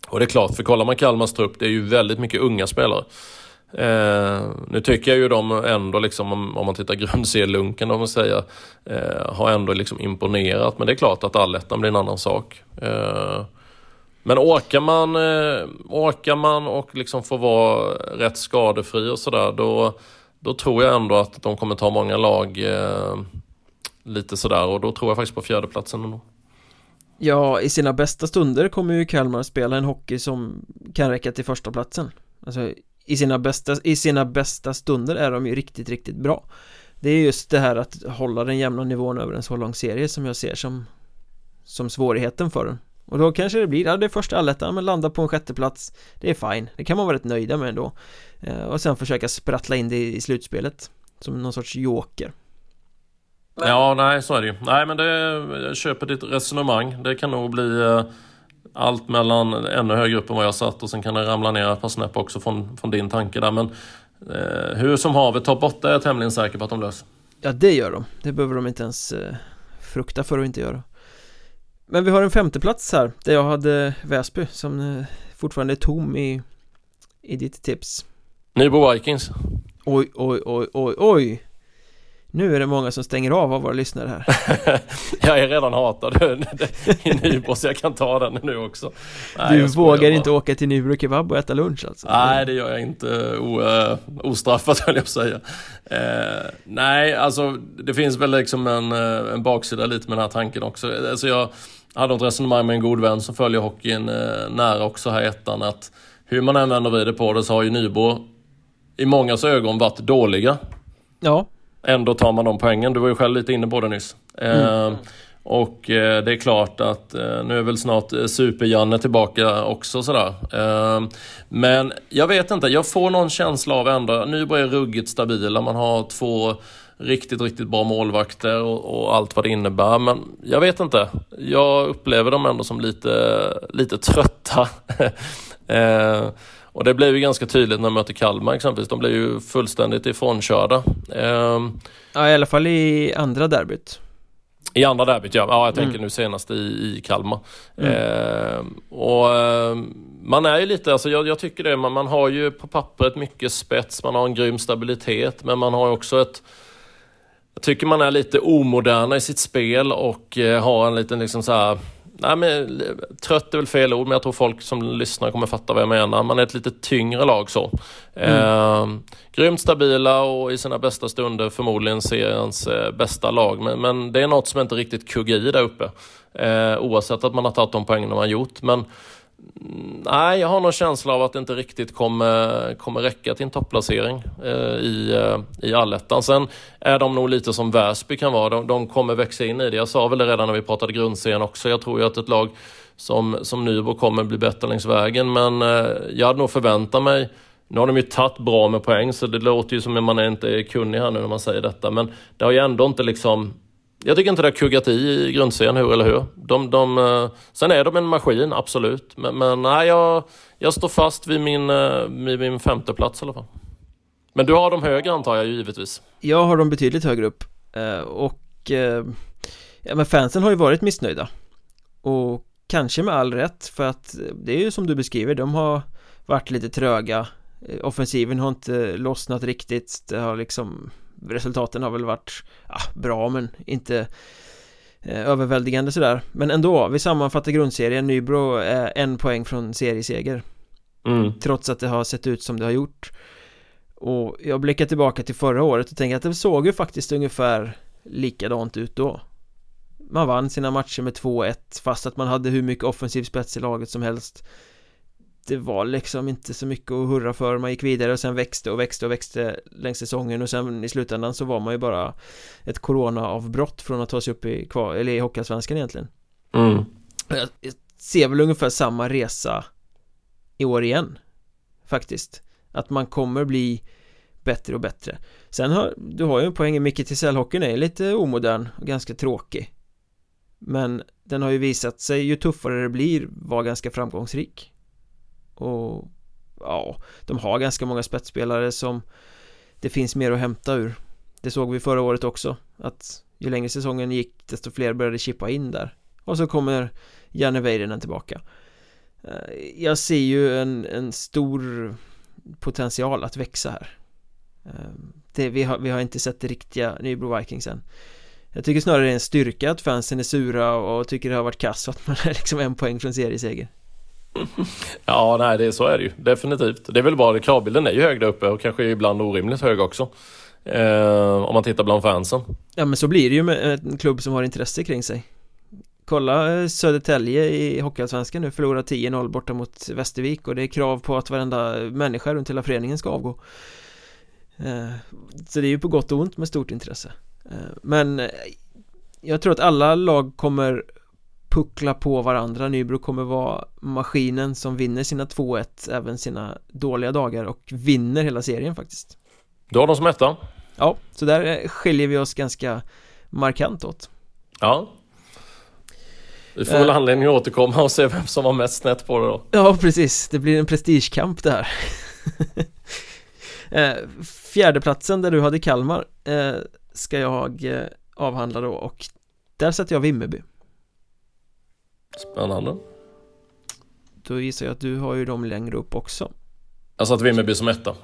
[0.08, 2.66] Och det är klart, för kollar man Kalmars trupp, det är ju väldigt mycket unga
[2.66, 3.04] spelare.
[3.72, 8.08] Eh, nu tycker jag ju de ändå, liksom, om, om man tittar grundserielunken, om man
[8.08, 8.42] säger,
[8.84, 10.78] eh, har ändå liksom imponerat.
[10.78, 12.62] Men det är klart att allettan blir en annan sak.
[12.82, 13.44] Eh,
[14.22, 19.94] men orkar man, eh, orkar man och liksom får vara rätt skadefri och sådär, då
[20.42, 23.16] då tror jag ändå att de kommer ta många lag eh,
[24.02, 26.20] lite sådär och då tror jag faktiskt på fjärdeplatsen ändå.
[27.18, 31.44] Ja, i sina bästa stunder kommer ju Kalmar spela en hockey som kan räcka till
[31.44, 32.10] första platsen.
[32.46, 32.72] Alltså
[33.06, 36.44] i sina bästa, i sina bästa stunder är de ju riktigt, riktigt bra.
[37.00, 40.08] Det är just det här att hålla den jämna nivån över en så lång serie
[40.08, 40.84] som jag ser som
[41.64, 42.78] som svårigheten för den.
[43.04, 45.92] Och då kanske det blir, ja det är första allettan men landa på en sjätteplats
[46.20, 47.92] Det är fine, det kan man vara rätt nöjda med ändå
[48.40, 50.90] eh, Och sen försöka sprattla in det i slutspelet
[51.20, 52.32] Som någon sorts joker
[53.54, 54.54] Ja, nej så är det ju.
[54.60, 55.04] Nej men det,
[55.62, 57.02] jag köper ditt resonemang.
[57.02, 58.04] Det kan nog bli eh,
[58.72, 61.72] allt mellan ännu högre upp än vad jag satt och sen kan det ramla ner
[61.72, 63.50] ett par snäpp också från, från din tanke där.
[63.50, 63.70] Men
[64.30, 67.08] eh, hur som havet, topp 8 är jag tämligen säker på att de löser.
[67.40, 68.04] Ja, det gör de.
[68.22, 69.34] Det behöver de inte ens eh,
[69.80, 70.82] frukta för att inte göra.
[71.92, 75.04] Men vi har en femteplats här där jag hade Väsby som eh,
[75.36, 76.42] fortfarande är tom i,
[77.22, 78.04] i ditt tips.
[78.54, 79.30] Nybro Vikings.
[79.84, 81.42] Oj, oj, oj, oj, oj.
[82.30, 84.80] Nu är det många som stänger av av våra lyssnare här.
[85.22, 86.40] Jag är redan hatad.
[87.02, 88.92] I Nybro så jag kan ta den nu också.
[89.38, 92.08] Nej, Du vågar inte åka till Nybro Kebab och äta lunch alltså?
[92.10, 93.36] Nej det gör jag inte.
[93.36, 95.40] O, uh, ostraffat höll jag på att säga.
[95.92, 97.50] Uh, Nej alltså
[97.84, 101.08] det finns väl liksom en, en baksida lite med den här tanken också.
[101.10, 101.48] Alltså jag
[101.94, 105.26] hade ett resonemang med en god vän som följer hockeyn eh, nära också här i
[105.26, 105.92] ettan att
[106.24, 108.28] hur man än vänder och vrider på det så har ju Nybro
[108.96, 110.58] i mångas ögon varit dåliga.
[111.20, 111.46] Ja.
[111.86, 112.92] Ändå tar man de poängen.
[112.92, 114.16] Du var ju själv lite inne på det nyss.
[114.38, 114.92] Mm.
[114.92, 114.98] Eh,
[115.42, 120.02] och eh, det är klart att eh, nu är väl snart eh, Super-Janne tillbaka också
[120.02, 120.34] sådär.
[120.52, 121.02] Eh,
[121.48, 125.60] men jag vet inte, jag får någon känsla av ändå, Nybro är ruggigt stabila.
[125.60, 126.54] Man har två
[127.02, 129.98] riktigt, riktigt bra målvakter och, och, allt vad det innebär.
[129.98, 131.08] Men jag vet inte.
[131.38, 134.68] Jag upplever dem ändå som lite, lite trötta.
[135.66, 136.28] eh,
[136.64, 138.88] och det blev ju ganska tydligt när de mötte Kalmar exempelvis.
[138.88, 140.82] De blev ju fullständigt ifrånkörda.
[141.12, 141.60] Eh,
[142.12, 144.00] ja, i alla fall i andra derbyt.
[144.74, 146.02] I andra derbyt ja, ja jag tänker mm.
[146.02, 147.38] nu senast i, i Kalmar.
[147.76, 147.92] Mm.
[147.92, 149.76] Eh, och eh,
[150.22, 153.16] man är ju lite, alltså jag, jag, tycker det, man, man har ju på pappret
[153.16, 156.42] mycket spets, man har en grym stabilitet men man har också ett
[157.54, 161.42] jag tycker man är lite omoderna i sitt spel och eh, har en liten liksom
[161.42, 161.78] så här,
[162.22, 162.82] nej men
[163.22, 165.88] trött är väl fel ord men jag tror folk som lyssnar kommer fatta vad jag
[165.88, 166.22] menar.
[166.22, 167.70] Man är ett lite tyngre lag så.
[168.14, 168.38] Mm.
[168.38, 168.98] Eh,
[169.32, 173.60] grymt stabila och i sina bästa stunder förmodligen seriens eh, bästa lag.
[173.60, 175.90] Men, men, det är något som inte riktigt kuggar i där uppe.
[176.34, 178.62] Eh, oavsett att man har tagit de poängen man har gjort.
[178.62, 178.84] Men
[180.04, 183.50] nej, jag har någon känsla av att det inte riktigt kommer, kommer räcka till en
[183.50, 186.22] topplacering eh, i, eh, i allettan.
[186.22, 186.48] Sen
[186.80, 188.48] är de nog lite som Väsby kan vara.
[188.48, 189.76] De, de kommer växa in i det.
[189.76, 191.68] Jag sa väl det redan när vi pratade grundserien också.
[191.68, 192.48] Jag tror ju att ett lag
[192.96, 195.32] som, som Nybro kommer bli bättre längs vägen.
[195.32, 197.28] Men eh, jag hade nog förväntat mig
[197.72, 200.18] nu har de ju tagit bra med poäng så det låter ju som att man
[200.18, 201.90] inte är kunnig här nu när man säger detta.
[201.90, 203.54] Men det har ju ändå inte liksom
[204.04, 206.24] jag tycker inte det har kuggat i i grundserien, hur eller hur.
[206.34, 209.16] De, de, eh, sen är de en maskin, absolut.
[209.16, 210.24] Men, men nej, jag,
[210.58, 213.44] jag står fast vid min, eh, vid min femte plats i alla fall.
[214.32, 216.02] Men du har dem högre antar jag givetvis.
[216.20, 217.44] Jag har dem betydligt högre upp.
[217.72, 218.38] Eh, och
[219.82, 221.28] ja, men fansen har ju varit missnöjda.
[222.02, 225.82] Och kanske med all rätt för att det är ju som du beskriver, de har
[226.26, 227.26] varit lite tröga.
[227.82, 230.04] Offensiven har inte lossnat riktigt.
[230.08, 230.90] Det har liksom
[231.28, 234.06] resultaten har väl varit ja, bra men inte
[235.02, 236.20] eh, överväldigande sådär.
[236.32, 238.06] Men ändå, vi sammanfattar grundserien.
[238.06, 240.42] Nybro är en poäng från serieseger.
[241.06, 241.32] Mm.
[241.40, 243.12] Trots att det har sett ut som det har gjort.
[243.94, 247.76] Och jag blickar tillbaka till förra året och tänker att det såg ju faktiskt ungefär
[248.04, 249.20] likadant ut då.
[250.10, 253.60] Man vann sina matcher med 2-1 fast att man hade hur mycket offensiv spets i
[253.60, 254.44] laget som helst
[255.46, 257.58] det var liksom inte så mycket att hurra för.
[257.58, 260.88] Man gick vidare och sen växte och växte och växte längs säsongen och sen i
[260.88, 262.14] slutändan så var man ju bara
[262.64, 266.08] ett coronaavbrott från att ta sig upp i, kvar, eller i Hockeyallsvenskan egentligen.
[266.54, 266.84] Mm.
[267.28, 269.64] jag, jag ser väl ungefär samma resa
[270.58, 271.18] i år igen
[271.86, 272.42] faktiskt.
[272.72, 273.82] Att man kommer bli
[274.44, 275.18] bättre och bättre.
[275.50, 276.76] Sen har du har ju en poäng.
[276.76, 279.74] I Micke Tisell-hockeyn är lite omodern och ganska tråkig.
[280.58, 284.72] Men den har ju visat sig ju tuffare det blir vara ganska framgångsrik
[285.62, 286.08] och
[286.60, 286.96] ja,
[287.26, 289.02] de har ganska många spetsspelare som
[289.80, 290.94] det finns mer att hämta ur.
[291.40, 295.50] Det såg vi förra året också att ju längre säsongen gick desto fler började chippa
[295.50, 295.96] in där.
[296.24, 296.90] Och så kommer
[297.30, 298.40] Janne Väyrynen tillbaka.
[299.22, 301.94] Eh, jag ser ju en, en stor
[302.60, 303.98] potential att växa här.
[304.64, 304.90] Eh,
[305.32, 307.82] det, vi, har, vi har inte sett det riktiga Nybro Vikings än.
[308.52, 311.42] Jag tycker snarare det är en styrka att fansen är sura och tycker det har
[311.42, 313.68] varit kass och att man är liksom en poäng från serieseger.
[315.04, 316.94] Ja, nej, det, är så är det ju definitivt.
[316.94, 319.80] Det är väl bara, kravbilden är ju hög där uppe och kanske ibland orimligt hög
[319.80, 320.08] också.
[320.64, 322.40] Eh, om man tittar bland fansen.
[322.74, 325.24] Ja, men så blir det ju med en klubb som har intresse kring sig.
[326.04, 330.98] Kolla eh, Södertälje i Hockeyallsvenskan nu förlorar 10-0 borta mot Västervik och det är krav
[330.98, 333.38] på att varenda människa runt hela föreningen ska avgå.
[334.56, 334.90] Eh,
[335.48, 337.12] så det är ju på gott och ont med stort intresse.
[337.44, 338.30] Eh, men eh,
[339.20, 340.84] jag tror att alla lag kommer
[341.52, 342.68] puckla på varandra.
[342.68, 348.42] Nybro kommer vara maskinen som vinner sina 2-1 även sina dåliga dagar och vinner hela
[348.42, 349.18] serien faktiskt.
[349.70, 350.36] Du har dem som etta?
[350.76, 352.82] Ja, så där eh, skiljer vi oss ganska
[353.30, 354.10] markant åt.
[354.60, 354.90] Ja.
[356.54, 359.18] Vi får väl uh, anledning att återkomma och se vem som var mest snett på
[359.18, 359.42] det då.
[359.50, 361.68] Ja, precis, det blir en prestigekamp det här.
[363.72, 364.22] Uh,
[364.52, 366.54] Fjärdeplatsen där du hade Kalmar uh,
[366.92, 367.64] ska jag
[368.16, 369.04] avhandla då och
[369.56, 370.42] där sätter jag Vimmerby
[372.16, 372.76] Spännande.
[374.22, 376.32] Då gissar jag att du har ju dem längre upp också.
[376.96, 377.94] Jag satt Vimmerby som etta.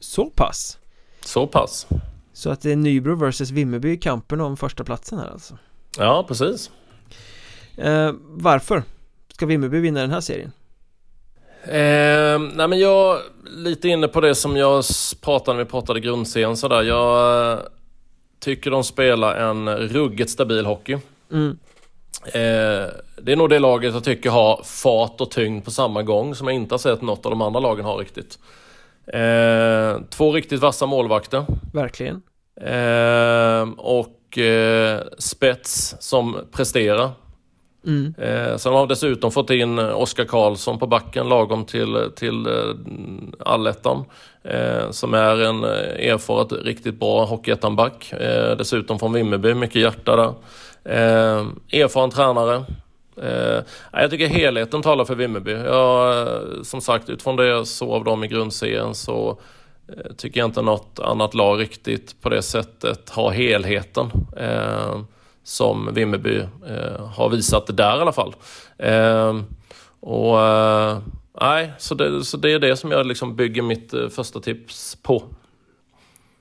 [0.00, 0.78] Så pass?
[1.24, 1.86] Så pass.
[2.32, 5.58] Så att det är Nybro vs Vimmerby i kampen om första platsen här alltså?
[5.98, 6.70] Ja, precis.
[7.76, 8.82] Eh, varför
[9.32, 10.52] ska Vimmerby vinna den här serien?
[11.64, 14.84] Eh, nej men jag, lite inne på det som jag
[15.20, 16.82] pratade när vi pratade grundserien sådär.
[16.82, 17.58] Jag eh,
[18.38, 20.98] tycker de spelar en ruggigt stabil hockey.
[21.32, 21.58] Mm.
[22.26, 26.34] Eh, det är nog det laget jag tycker har fart och tyngd på samma gång
[26.34, 28.38] som jag inte har sett något av de andra lagen ha riktigt.
[29.06, 31.44] Eh, två riktigt vassa målvakter.
[31.72, 32.22] Verkligen.
[32.60, 37.10] Eh, och eh, spets som presterar.
[37.86, 38.14] Mm.
[38.18, 42.52] Eh, sen har de dessutom fått in Oskar Karlsson på backen lagom till, till eh,
[43.38, 44.04] allettan.
[44.44, 48.14] Eh, som är en eh, erfaret, riktigt bra hockeyettan-back.
[48.58, 50.34] Dessutom från Vimmerby, mycket hjärta där.
[50.84, 52.64] Eh, erfaren tränare.
[53.22, 53.62] Eh,
[53.92, 55.52] jag tycker helheten talar för Vimmerby.
[55.52, 59.38] Jag, eh, som sagt, utifrån det jag såg av dem i grundserien så
[59.88, 64.10] eh, tycker jag inte något annat lag riktigt på det sättet har helheten.
[64.36, 65.00] Eh,
[65.44, 68.34] som Vimmerby eh, har visat där i alla fall.
[68.78, 69.40] Eh,
[70.00, 70.98] och eh,
[71.40, 74.98] Nej, så det, så det är det som jag liksom bygger mitt eh, första tips
[75.02, 75.22] på.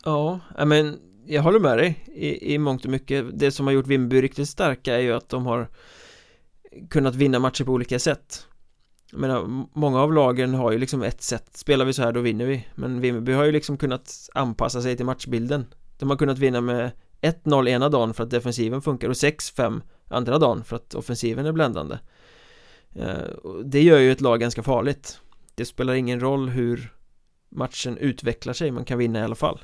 [0.06, 3.40] Ja, men jag håller med dig i, i mångt och mycket.
[3.40, 5.68] Det som har gjort Vimmerby riktigt starka är ju att de har
[6.90, 8.48] kunnat vinna matcher på olika sätt.
[9.12, 11.58] Jag menar, många av lagen har ju liksom ett sätt.
[11.58, 12.68] Spelar vi så här då vinner vi.
[12.76, 15.66] Men Vimmerby har ju liksom kunnat anpassa sig till matchbilden.
[15.98, 20.40] De har kunnat vinna med 1-0 ena dagen för att defensiven funkar och 6-5 andra
[20.40, 21.98] dagen för att offensiven är bländande.
[22.96, 25.20] Eh, det gör ju ett lag ganska farligt.
[25.56, 26.94] Det spelar ingen roll hur
[27.50, 29.60] matchen utvecklar sig, man kan vinna i alla fall.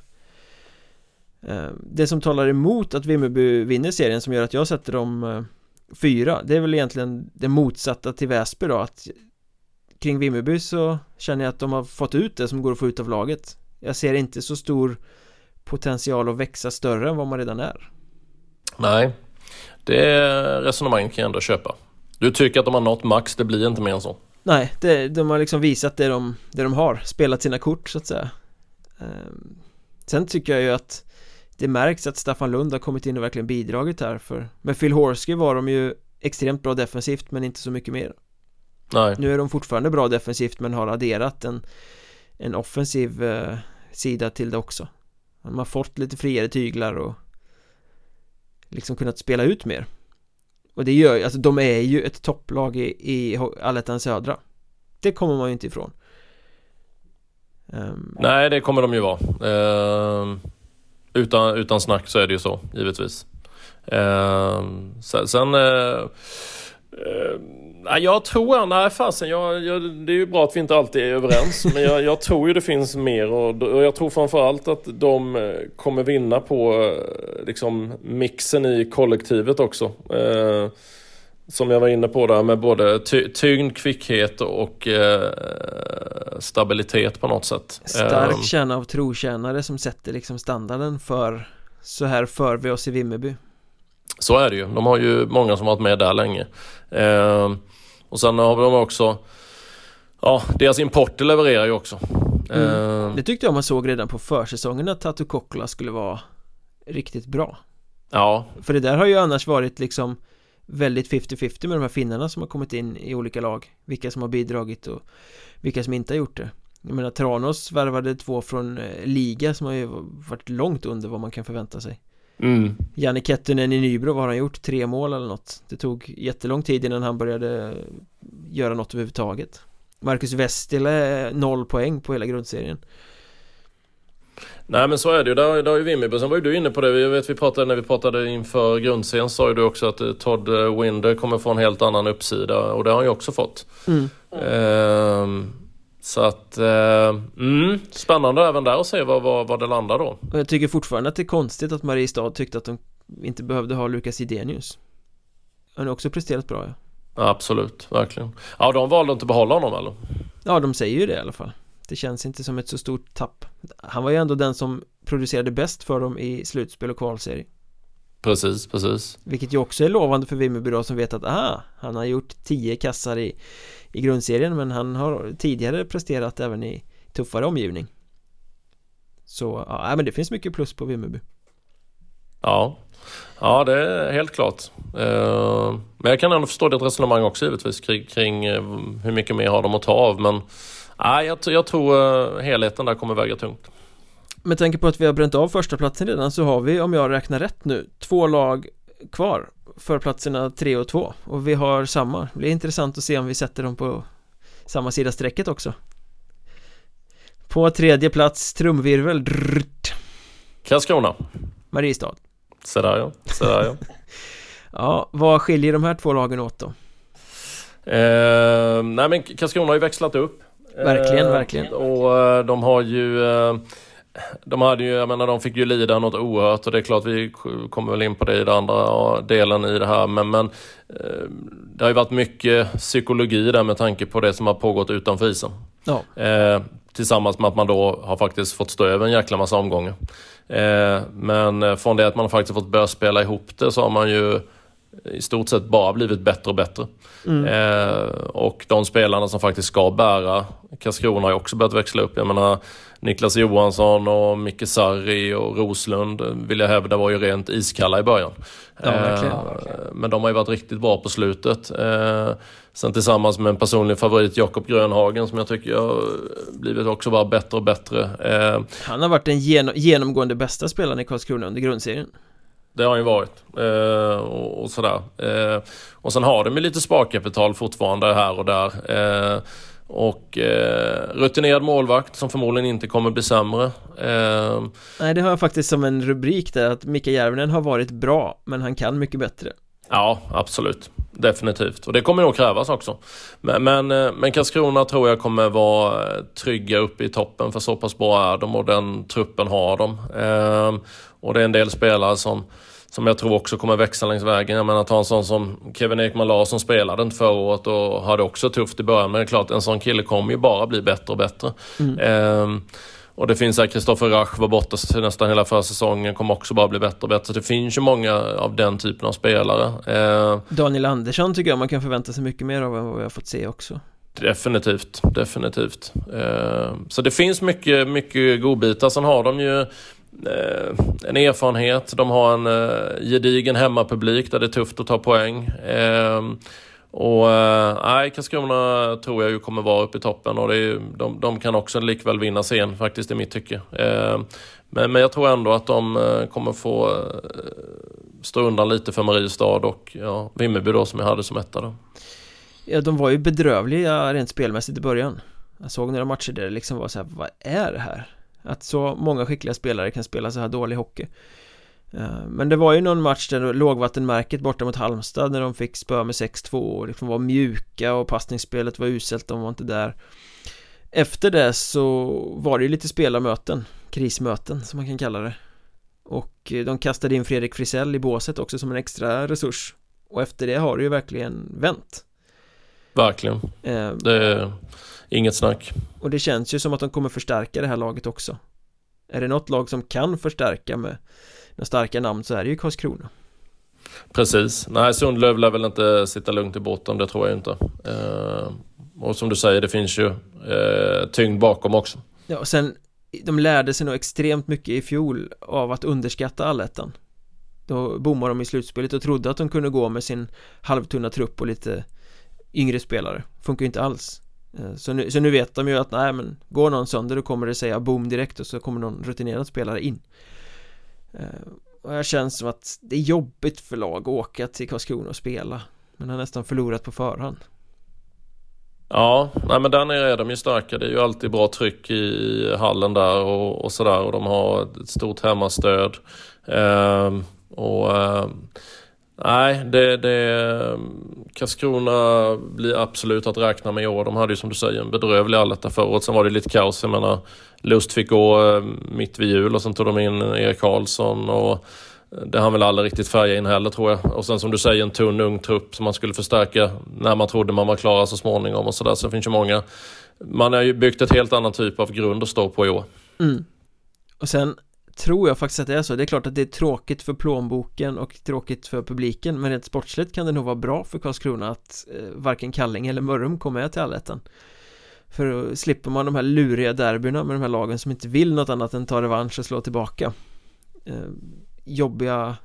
[1.83, 5.43] Det som talar emot att Vimmerby vinner serien som gör att jag sätter dem eh,
[5.95, 9.07] fyra Det är väl egentligen det motsatta till Väsby då att
[9.99, 12.87] Kring Vimmerby så känner jag att de har fått ut det som går att få
[12.87, 13.57] ut av laget.
[13.79, 14.97] Jag ser inte så stor
[15.63, 17.91] potential att växa större än vad man redan är.
[18.77, 19.11] Nej
[19.83, 21.75] Det resonemanget kan jag ändå köpa.
[22.19, 24.17] Du tycker att de har nått max, det blir inte mer än så.
[24.43, 27.97] Nej, det, de har liksom visat det de, det de har Spelat sina kort så
[27.97, 28.29] att säga.
[28.99, 29.59] Ehm,
[30.05, 31.05] Sen tycker jag ju att
[31.59, 34.91] Det märks att Staffan Lund har kommit in och verkligen bidragit här för Med Phil
[34.91, 38.13] Horsky var de ju Extremt bra defensivt men inte så mycket mer.
[38.93, 39.15] Nej.
[39.17, 41.65] Nu är de fortfarande bra defensivt men har adderat en
[42.37, 43.57] En offensiv eh,
[43.91, 44.87] sida till det också.
[45.41, 47.13] De har fått lite friare tyglar och
[48.69, 49.85] Liksom kunnat spela ut mer.
[50.73, 54.37] Och det gör ju, alltså de är ju ett topplag i, i Allettan Södra.
[54.99, 55.91] Det kommer man ju inte ifrån.
[57.65, 59.19] Um, Nej det kommer de ju vara.
[59.19, 60.37] Uh,
[61.13, 63.25] utan, utan snack så är det ju så givetvis
[63.91, 64.63] Eh,
[65.01, 65.99] Sen, sen eh,
[66.91, 71.01] eh jag tror, nej fasen, jag, jag, det är ju bra att vi inte alltid
[71.03, 71.65] är överens.
[71.73, 75.35] men jag, jag tror ju det finns mer och, och, jag tror framförallt att de
[75.35, 79.85] eh, kommer vinna på eh, liksom mixen i kollektivet också.
[80.09, 80.69] Eh,
[81.49, 85.31] som jag var inne på där med både ty tyngd, kvickhet och eh,
[86.39, 87.81] stabilitet på något sätt.
[87.85, 91.49] Stark um, kärna av trotjänare som sätter liksom standarden för
[91.81, 93.35] så här för vi oss i Vimmerby.
[94.19, 94.65] Så är det ju.
[94.65, 96.47] De har ju många som varit med där länge.
[96.89, 97.55] Eh,
[98.09, 99.17] och sen har de också
[100.21, 101.99] Ja, deras import levererar ju också.
[102.49, 103.09] Mm.
[103.09, 106.19] Eh, det tyckte jag man såg redan på försäsongen att Tatu Kokkola skulle vara
[106.85, 107.57] riktigt bra.
[108.11, 108.45] Ja.
[108.61, 110.15] För det där har ju annars varit liksom
[110.71, 113.75] väldigt 50-50 med de här finnarna som har kommit in i olika lag.
[113.85, 115.01] Vilka som har bidragit och
[115.61, 116.51] vilka som inte har gjort det.
[116.81, 119.89] Jag menar Tranås värvade två från eh, Liga som har ju
[120.29, 121.99] varit långt under vad man kan förvänta sig.
[122.37, 122.75] Mm.
[122.95, 124.61] Janne Kettunen i Nybro, vad har han gjort?
[124.61, 125.63] Tre mål eller något?
[125.69, 127.77] Det tog jättelång tid innan han började
[128.49, 129.61] göra något överhuvudtaget
[129.99, 132.77] Marcus Westile, noll poäng på hela grundserien
[134.67, 136.55] Nej men så är det ju, där, där har ju Vimmerby, sen var ju du
[136.55, 139.63] inne på det, jag vet vi pratade när vi pratade inför grundserien sa ju du
[139.63, 140.49] också att eh, Todd
[140.81, 144.09] Winder kommer få en helt annan uppsida och det har han ju också fått mm.
[144.31, 145.53] ehm,
[146.01, 147.09] så att, eh,
[147.39, 150.17] mm, spännande även där att se vad, vad, vad det landar då.
[150.31, 152.77] Och jag tycker fortfarande att det är konstigt att Mariestad tyckte att de
[153.23, 154.77] inte behövde ha Lukas Idenius.
[155.75, 156.73] Han har också presterat bra ja.
[157.29, 158.31] Absolut, verkligen.
[158.59, 159.93] Ja, de valde inte att behålla honom eller?
[160.43, 161.51] Ja, de säger ju det i alla fall.
[161.89, 163.45] Det känns inte som ett så stort tapp.
[163.77, 167.45] Han var ju ändå den som producerade bäst för dem i slutspel och kvalserie.
[168.21, 169.19] Precis, precis.
[169.23, 172.75] Vilket ju också är lovande för Vimmerby som vet att aha, han har gjort 10
[172.75, 173.35] kassar i
[173.93, 176.83] i grundserien men han har tidigare presterat även i
[177.13, 177.87] tuffare omgivning
[179.25, 181.19] Så ja, men det finns mycket plus på Vimmerby
[182.41, 182.77] Ja
[183.39, 187.79] Ja det är helt klart uh, Men jag kan ändå förstå ditt resonemang också givetvis
[187.79, 190.41] kring, uh, hur mycket mer har de att ta av men
[190.99, 193.71] Nej, jag, jag tror uh, helheten där kommer väga tungt.
[194.43, 196.93] Med tanke på att vi har bränt av första platsen redan så har vi, om
[196.93, 198.67] jag räknar rätt nu, två lag
[199.11, 202.19] kvar för platserna 3 och 2 och vi har samma.
[202.33, 204.03] Det blir intressant att se om vi sätter dem på
[204.65, 205.73] samma sida strecket också.
[207.47, 209.25] På tredje plats trumvirvel.
[210.63, 211.15] Karlskrona.
[211.69, 212.15] Mariestad.
[212.63, 213.75] Så där ja, så där ja
[214.71, 216.73] Ja, vad skiljer de här två lagen åt då?
[217.91, 220.41] Eh, nej men Karlskrona har ju växlat upp
[220.83, 223.53] Verkligen, eh, verkligen Och eh, de har ju eh,
[224.43, 227.05] de hade ju, jag menar de fick ju lida något oerhört och det är klart
[227.05, 227.31] vi
[227.69, 230.45] kommer väl in på det i den andra delen i det här men, men
[230.89, 231.23] eh,
[231.75, 235.29] det har ju varit mycket psykologi där med tanke på det som har pågått utanför
[235.29, 235.51] isen.
[235.83, 236.23] Ja.
[236.23, 236.61] Eh,
[236.93, 239.93] tillsammans med att man då har faktiskt fått stå över en jäkla massa omgångar.
[240.47, 244.09] Eh, men från det att man faktiskt fått börja spela ihop det så har man
[244.09, 244.39] ju
[245.05, 246.87] i stort sett bara blivit bättre och bättre.
[247.27, 247.45] Mm.
[247.45, 250.45] Eh, och de spelarna som faktiskt ska bära
[250.79, 252.11] Karlskrona har ju också börjat växla upp.
[252.15, 252.57] Jag menar
[252.99, 258.03] Niklas Johansson och Micke Sarri och Roslund vill jag hävda var ju rent iskalla i
[258.03, 258.31] början.
[258.83, 259.33] Ja, verkligen.
[259.33, 261.71] Eh, men de har ju varit riktigt bra på slutet.
[261.71, 262.29] Eh,
[262.73, 266.03] sen tillsammans med en personlig favorit Jakob Grönhagen som jag tycker har
[266.53, 268.03] blivit också bara bättre och bättre.
[268.03, 269.39] Eh, Han har varit den
[269.75, 272.07] genomgående bästa spelaren i Karlskrona under grundserien.
[272.79, 273.43] Det har han ju varit.
[273.57, 275.01] Eh, och, och, sådär.
[275.17, 275.61] Eh,
[275.93, 278.91] och sen har de ju lite sparkapital fortfarande här och där.
[278.91, 279.41] Eh,
[279.87, 283.63] och eh, rutinerad målvakt som förmodligen inte kommer bli sämre.
[283.97, 284.63] Eh,
[284.99, 288.41] Nej, det har jag faktiskt som en rubrik där att Mika Järvinen har varit bra,
[288.45, 289.51] men han kan mycket bättre.
[289.89, 290.89] Ja, absolut.
[291.11, 291.87] Definitivt.
[291.87, 292.97] Och det kommer nog krävas också.
[293.41, 297.59] Men, men, eh, men Karlskrona tror jag kommer vara eh, trygga uppe i toppen för
[297.59, 299.97] så pass bra är de och den truppen har de.
[300.19, 300.79] Ehm,
[301.21, 302.43] och det är en del spelare som
[302.91, 304.57] som jag tror också kommer växa längs vägen.
[304.57, 308.23] Jag menar ta en sån som Kevin Ekman Larsson spelade inte förra året och hade
[308.23, 309.11] också tufft i början.
[309.11, 311.53] Men det är klart, en sån kille kommer ju bara bli bättre och bättre.
[311.79, 311.99] Mm.
[311.99, 312.61] Ehm,
[313.15, 316.67] och det finns här Kristoffer Rasch var borta nästan hela förra säsongen, kommer också bara
[316.67, 317.33] bli bättre och bättre.
[317.33, 319.73] Det finns ju många av den typen av spelare.
[319.87, 323.03] Ehm, Daniel Andersson tycker jag man kan förvänta sig mycket mer av än vad vi
[323.03, 323.79] har fått se också.
[324.13, 325.93] Definitivt, definitivt.
[326.13, 328.89] Ehm, så det finns mycket, mycket godbitar.
[328.89, 329.65] Sen har de ju
[330.25, 331.93] Eh, en erfarenhet.
[331.97, 335.45] De har en eh, gedigen hemmapublik där det är tufft att ta poäng.
[335.45, 336.21] Eh,
[336.91, 340.81] och eh, nej, Karlskrona tror jag ju kommer vara uppe i toppen och det är,
[340.97, 343.61] de, de kan också likväl vinna sen, faktiskt i mitt tycke.
[343.71, 344.19] Eh,
[344.69, 347.29] men, men jag tror ändå att de eh, kommer få eh,
[348.21, 351.75] stå undan lite för Mariestad och ja, Vimmerby då som jag hade som etta då.
[352.65, 355.21] Ja, de var ju bedrövliga rent spelmässigt i början.
[355.57, 358.07] Jag såg några matcher där det liksom var så här, vad är det här?
[358.49, 361.07] Att så många skickliga spelare kan spela så här dålig hockey.
[361.91, 365.77] Eh, men det var ju någon match där lågvattenmärket borta mot Halmstad när de fick
[365.77, 369.95] spö med 6-2 och liksom var mjuka och passningsspelet var uselt, de var inte där.
[370.91, 372.05] Efter det så
[372.37, 375.33] var det ju lite spelarmöten, krismöten som man kan kalla det.
[376.03, 379.75] Och eh, de kastade in Fredrik Frisell i båset också som en extra resurs.
[380.09, 382.05] Och efter det har det ju verkligen vänt.
[382.93, 384.51] Verkligen eh, Det
[385.09, 385.71] Inget snack.
[385.99, 388.37] Och det känns ju som att de kommer förstärka det här laget också.
[389.07, 390.97] Är det något lag som kan förstärka med
[391.55, 393.09] några starka namn så är det ju Karlskrona.
[394.13, 394.67] Precis.
[394.67, 397.57] Nej, Sundlöv lär väl inte sitta lugnt i båten, det tror jag inte.
[397.85, 398.51] Eh,
[399.01, 400.07] och som du säger, det finns ju
[400.47, 401.99] eh, tyngd bakom också.
[402.27, 402.75] Ja, och sen
[403.23, 406.91] de lärde sig nog extremt mycket i fjol av att underskatta allettan.
[407.67, 410.27] Då bommade de i slutspelet och trodde att de kunde gå med sin
[410.61, 411.83] halvtunna trupp och lite
[412.53, 413.23] yngre spelare.
[413.41, 414.21] Funkar ju inte alls.
[414.57, 417.21] Eh, så nu, så nu vet de ju att nej men Går någon sönder då
[417.21, 420.01] kommer det säga boom direkt och så kommer någon rutinerad spelare in
[421.13, 421.23] eh,
[421.81, 425.15] Och jag känns som att det är jobbigt för lag att åka till Karlskrona och
[425.15, 425.61] spela
[425.97, 427.37] Men har nästan förlorat på förhand
[428.91, 430.77] Ja, nej men där nere är de ju starka.
[430.77, 434.61] Det är ju alltid bra tryck i hallen där och, och sådär och de har
[434.81, 435.97] ett stort hemmastöd.
[436.47, 438.47] Ehm, och ehm,
[439.23, 444.05] Nej, det, det, ehm, Karlskrona blir absolut att räkna med i år.
[444.05, 446.03] De hade ju som du säger en bedrövlig alletta förra året.
[446.03, 446.83] Sen var det lite kaos.
[446.83, 447.19] Jag menar,
[447.61, 451.29] Lust fick gå ehm, mitt vid jul och sen tog de in eh, Erik Karlsson.
[451.29, 451.51] Och
[452.11, 454.05] eh, det hann väl aldrig riktigt färga in heller tror jag.
[454.05, 457.27] Och sen som du säger en tunn ung trupp som man skulle förstärka när man
[457.27, 458.95] trodde man var klara så småningom och sådär.
[458.95, 459.63] Så det finns ju många.
[460.25, 462.83] Man har ju byggt ett helt annan typ av grund att stå på i år.
[463.19, 463.45] Mm.
[464.21, 464.55] Och sen
[464.99, 465.95] tror jag faktiskt att det är så.
[465.95, 469.65] Det är klart att det är tråkigt för plånboken och tråkigt för publiken Men rent
[469.65, 473.61] sportsligt kan det nog vara bra för Karlskrona att eh, varken Kalling eller Mörrum kommer
[473.61, 474.21] med till allettan.
[475.09, 478.33] För då slipper man de här luriga derbyna med de här lagen som inte vill
[478.33, 480.13] något annat än ta revansch och slå tillbaka.
[480.85, 480.95] Eh,
[481.63, 482.37] Jobbiga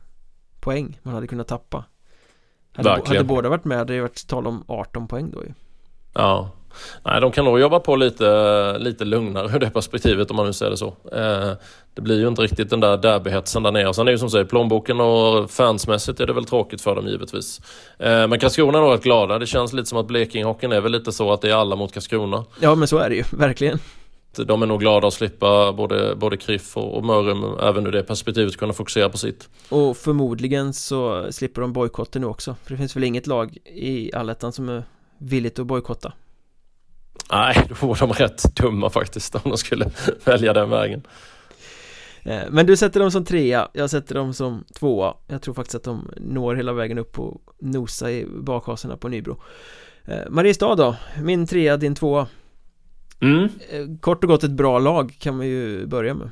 [0.61, 1.85] poäng man hade kunnat tappa.
[2.73, 5.53] Hade, hade båda varit med, det hade varit tal om 18 poäng då ju.
[6.13, 6.51] Ja
[7.05, 10.53] Nej, de kan nog jobba på lite, lite lugnare ur det perspektivet om man nu
[10.53, 10.97] säger det så.
[11.13, 11.53] Eh,
[11.95, 13.95] det blir ju inte riktigt den där derbyhetsen där nere.
[13.95, 17.07] Sen är det ju som säger, plånboken och fansmässigt är det väl tråkigt för dem
[17.07, 17.61] givetvis.
[17.99, 19.39] Eh, men Karlskrona är nog rätt glada.
[19.39, 21.93] Det känns lite som att Blekingehockeyn är väl lite så att det är alla mot
[21.93, 22.45] Karlskrona.
[22.61, 23.79] Ja, men så är det ju, verkligen.
[24.37, 28.03] De är nog glada att slippa både, både Kriff och, och Mörrum även ur det
[28.03, 29.49] perspektivet kunna fokusera på sitt.
[29.69, 32.57] Och förmodligen så slipper de bojkotten nu också.
[32.65, 34.85] För det finns väl inget lag i allettan som är
[35.19, 36.13] villigt att bojkotta.
[37.33, 39.91] Nej, då var de rätt dumma faktiskt om de skulle
[40.25, 41.03] välja den vägen.
[42.23, 45.15] Eh, men du sätter dem som trea, jag sätter dem som tvåa.
[45.27, 49.41] Jag tror faktiskt att de når hela vägen upp och nosa i bakhasorna på Nybro.
[50.05, 52.27] Eh, Mariestad då, min trea, din tvåa.
[53.21, 53.43] Mm.
[53.45, 56.31] Eh, kort och gott ett bra lag kan man ju börja med.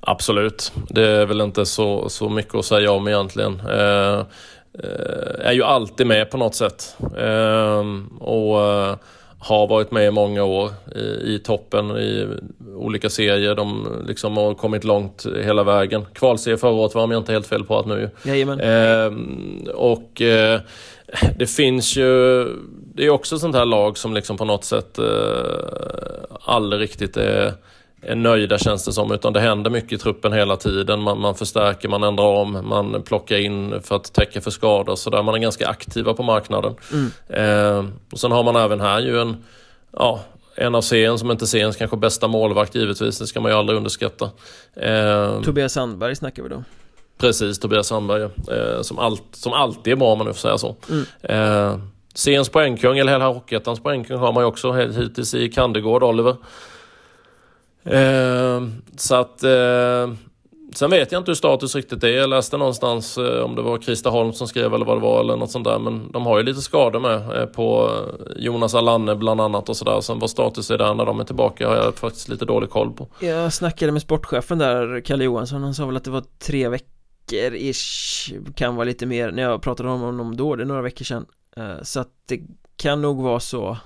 [0.00, 3.60] Absolut, det är väl inte så, så mycket att säga om egentligen.
[3.60, 4.18] Eh,
[4.84, 6.96] eh, Är ju alltid med på något sätt.
[7.16, 7.84] Eh,
[8.20, 8.58] Och
[9.42, 12.26] har varit med i många år i, i toppen i
[12.74, 13.54] olika serier.
[13.54, 16.06] De liksom har kommit långt hela vägen.
[16.12, 18.10] Kvalserie förra året var de inte helt fel på att nu.
[18.60, 19.12] Eh,
[19.74, 20.60] och eh,
[21.38, 22.44] det finns ju...
[22.94, 25.04] Det är också sånt här lag som liksom på något sätt eh,
[26.44, 27.54] aldrig riktigt är
[28.02, 31.02] är nöjda känns det som, utan det händer mycket i truppen hela tiden.
[31.02, 35.10] Man, man förstärker, man ändrar om, man plockar in för att täcka för skador så
[35.10, 35.22] där.
[35.22, 36.74] Man är ganska aktiva på marknaden.
[36.92, 37.10] Mm.
[37.28, 39.44] Eh, och sen har man även här ju en,
[39.92, 40.20] ja,
[40.54, 43.76] en av seriens, som inte seriens kanske bästa målvakt givetvis, det ska man ju aldrig
[43.76, 44.30] underskatta.
[44.76, 46.64] Eh, Tobias Sandberg snackar vi då?
[47.18, 48.22] Precis, Tobias Sandberg.
[48.22, 50.76] Eh, som, allt, som alltid är bra om man nu får säga så.
[50.90, 51.04] Mm.
[51.22, 51.78] Eh,
[52.14, 56.36] Sens poängkung, eller hela Hockeyettans poängkung har man ju också hittills i Kandegård, Oliver.
[57.84, 58.62] Eh,
[58.96, 60.14] så att eh,
[60.74, 62.08] Sen vet jag inte hur status riktigt är.
[62.08, 65.20] Jag läste någonstans eh, om det var Christer Holm som skrev eller vad det var
[65.20, 65.78] eller något sånt där.
[65.78, 67.90] Men de har ju lite skador med eh, på
[68.36, 70.00] Jonas Alanne bland annat och sådär.
[70.00, 72.92] Sen vad status är där när de är tillbaka har jag faktiskt lite dålig koll
[72.92, 73.08] på.
[73.20, 75.62] Jag snackade med sportchefen där, Kalle Johansson.
[75.62, 78.32] Han sa väl att det var tre veckor ish.
[78.54, 80.56] Kan vara lite mer när jag pratade om honom då.
[80.56, 81.26] Det är några veckor sedan.
[81.56, 82.40] Eh, så att det
[82.76, 83.76] kan nog vara så